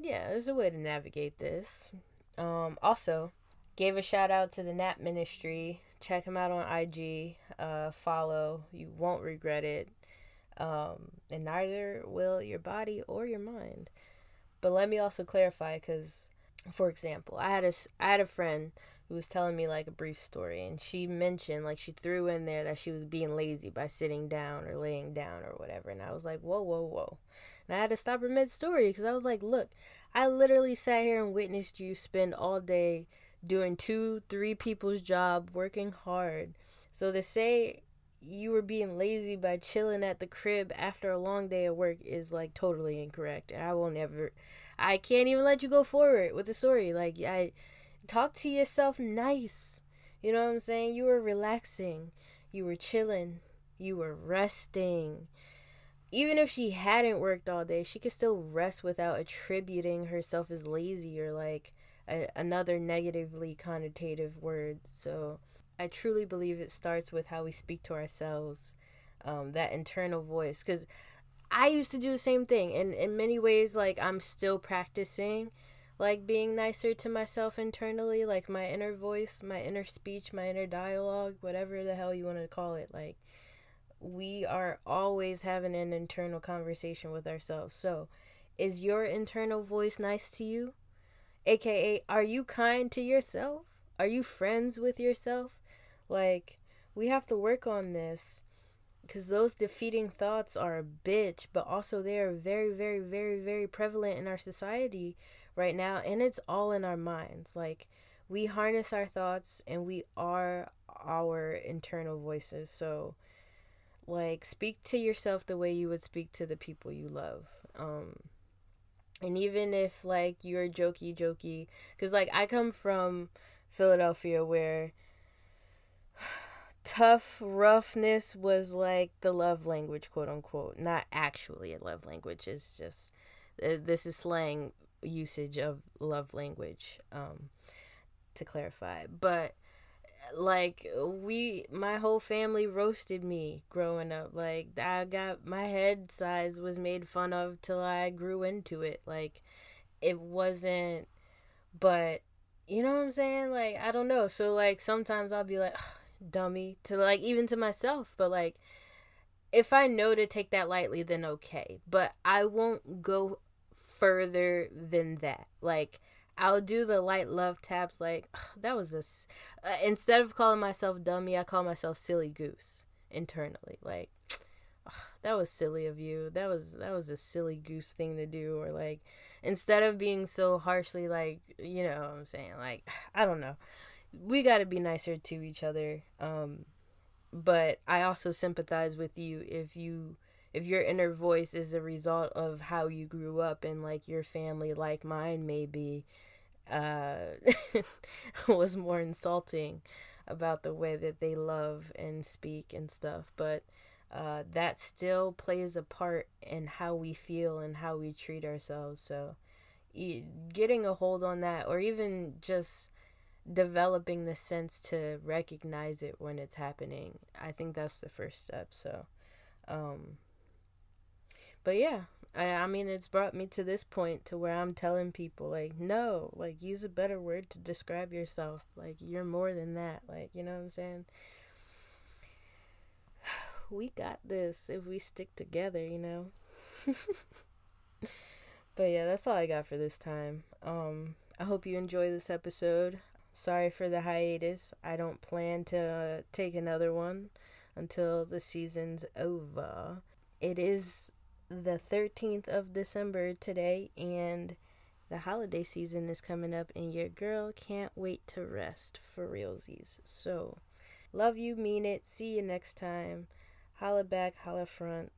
[0.00, 1.90] Yeah, there's a way to navigate this.
[2.38, 3.32] Um also
[3.76, 5.82] gave a shout out to the Nap Ministry.
[6.00, 7.36] Check him out on IG.
[7.58, 8.64] Uh follow.
[8.72, 9.88] You won't regret it.
[10.56, 13.90] Um and neither will your body or your mind.
[14.62, 16.28] But let me also clarify cuz
[16.72, 18.72] for example, I had a I had a friend
[19.08, 22.46] who was telling me like a brief story and she mentioned like she threw in
[22.46, 26.02] there that she was being lazy by sitting down or laying down or whatever and
[26.02, 27.18] I was like, "Whoa, whoa, whoa."
[27.68, 29.68] And I had to stop her mid story cuz I was like, "Look,
[30.14, 33.06] I literally sat here and witnessed you spend all day
[33.46, 36.54] doing two, three people's job, working hard.
[36.92, 37.82] So to say
[38.20, 41.98] you were being lazy by chilling at the crib after a long day of work
[42.04, 43.50] is like totally incorrect.
[43.50, 44.32] And I will never
[44.78, 46.92] I can't even let you go forward with the story.
[46.92, 47.52] Like I
[48.06, 49.82] talk to yourself nice.
[50.22, 50.94] You know what I'm saying?
[50.94, 52.10] You were relaxing.
[52.52, 53.40] You were chilling.
[53.78, 55.28] You were resting.
[56.10, 60.66] Even if she hadn't worked all day, she could still rest without attributing herself as
[60.66, 61.72] lazy or like
[62.08, 64.78] a, another negatively connotative word.
[64.84, 65.40] So
[65.78, 68.74] I truly believe it starts with how we speak to ourselves,
[69.24, 70.62] um, that internal voice.
[70.64, 70.86] Because
[71.50, 75.50] I used to do the same thing, and in many ways, like I'm still practicing,
[75.98, 80.66] like being nicer to myself internally, like my inner voice, my inner speech, my inner
[80.66, 82.90] dialogue, whatever the hell you want to call it.
[82.92, 83.16] Like
[84.00, 87.74] we are always having an internal conversation with ourselves.
[87.74, 88.08] So,
[88.58, 90.74] is your internal voice nice to you?
[91.46, 93.62] AKA, are you kind to yourself?
[93.98, 95.52] Are you friends with yourself?
[96.08, 96.58] Like,
[96.94, 98.42] we have to work on this
[99.02, 103.66] because those defeating thoughts are a bitch, but also they are very, very, very, very
[103.66, 105.16] prevalent in our society
[105.56, 107.56] right now, and it's all in our minds.
[107.56, 107.88] Like,
[108.28, 110.70] we harness our thoughts and we are
[111.04, 112.70] our internal voices.
[112.70, 113.14] So,
[114.06, 117.46] like speak to yourself the way you would speak to the people you love.
[117.78, 118.16] Um
[119.22, 121.66] and even if like you're jokey jokey
[121.98, 123.30] cuz like I come from
[123.68, 124.92] Philadelphia where
[126.84, 132.76] tough roughness was like the love language quote unquote not actually a love language it's
[132.76, 133.12] just
[133.62, 134.72] uh, this is slang
[135.04, 137.50] usage of love language um
[138.34, 139.06] to clarify.
[139.06, 139.54] But
[140.36, 144.30] like we my whole family roasted me growing up.
[144.32, 149.00] Like i got my head size was made fun of till i grew into it.
[149.06, 149.42] Like
[150.00, 151.08] it wasn't
[151.78, 152.20] but
[152.66, 153.50] you know what i'm saying?
[153.50, 154.28] Like i don't know.
[154.28, 155.76] So like sometimes i'll be like
[156.30, 158.14] dummy to like even to myself.
[158.16, 158.56] But like
[159.52, 161.78] if i know to take that lightly then okay.
[161.88, 163.38] But i won't go
[163.94, 166.00] further than that like
[166.36, 168.28] I'll do the light love taps like
[168.60, 169.02] that was a
[169.68, 173.78] uh, instead of calling myself dummy, I call myself silly goose internally.
[173.82, 174.10] Like
[175.22, 176.30] that was silly of you.
[176.30, 179.00] That was that was a silly goose thing to do or like
[179.42, 182.52] instead of being so harshly like, you know what I'm saying?
[182.58, 183.56] Like I don't know.
[184.12, 186.02] We got to be nicer to each other.
[186.20, 186.64] Um
[187.32, 190.16] but I also sympathize with you if you
[190.54, 194.24] if your inner voice is a result of how you grew up and like your
[194.24, 196.04] family like mine maybe
[196.70, 197.16] uh
[198.48, 199.82] was more insulting
[200.26, 203.32] about the way that they love and speak and stuff.
[203.36, 203.64] But
[204.12, 209.02] uh that still plays a part in how we feel and how we treat ourselves.
[209.02, 209.36] So
[210.52, 212.90] getting a hold on that or even just
[213.52, 218.68] developing the sense to recognize it when it's happening i think that's the first step.
[218.70, 219.06] So
[219.68, 220.18] um
[221.64, 222.02] but yeah
[222.36, 225.78] I, I mean it's brought me to this point to where i'm telling people like
[225.78, 228.62] no like use a better word to describe yourself.
[228.76, 230.02] Like you're more than that.
[230.08, 231.04] Like you know what i'm saying?
[233.70, 236.26] We got this if we stick together you know?
[238.76, 240.42] But yeah that's all i got for this time.
[240.62, 242.98] Um i hope you enjoy this episode.
[243.32, 244.72] Sorry for the hiatus.
[244.84, 247.30] I don't plan to uh, take another one
[247.74, 250.02] until the season's over.
[250.40, 251.10] It is
[251.62, 254.56] the 13th of December today, and
[255.08, 259.98] the holiday season is coming up, and your girl can't wait to rest for realsies.
[260.04, 260.58] So,
[261.12, 262.08] love you, mean it.
[262.08, 263.28] See you next time.
[263.74, 265.12] Holla back, holla front.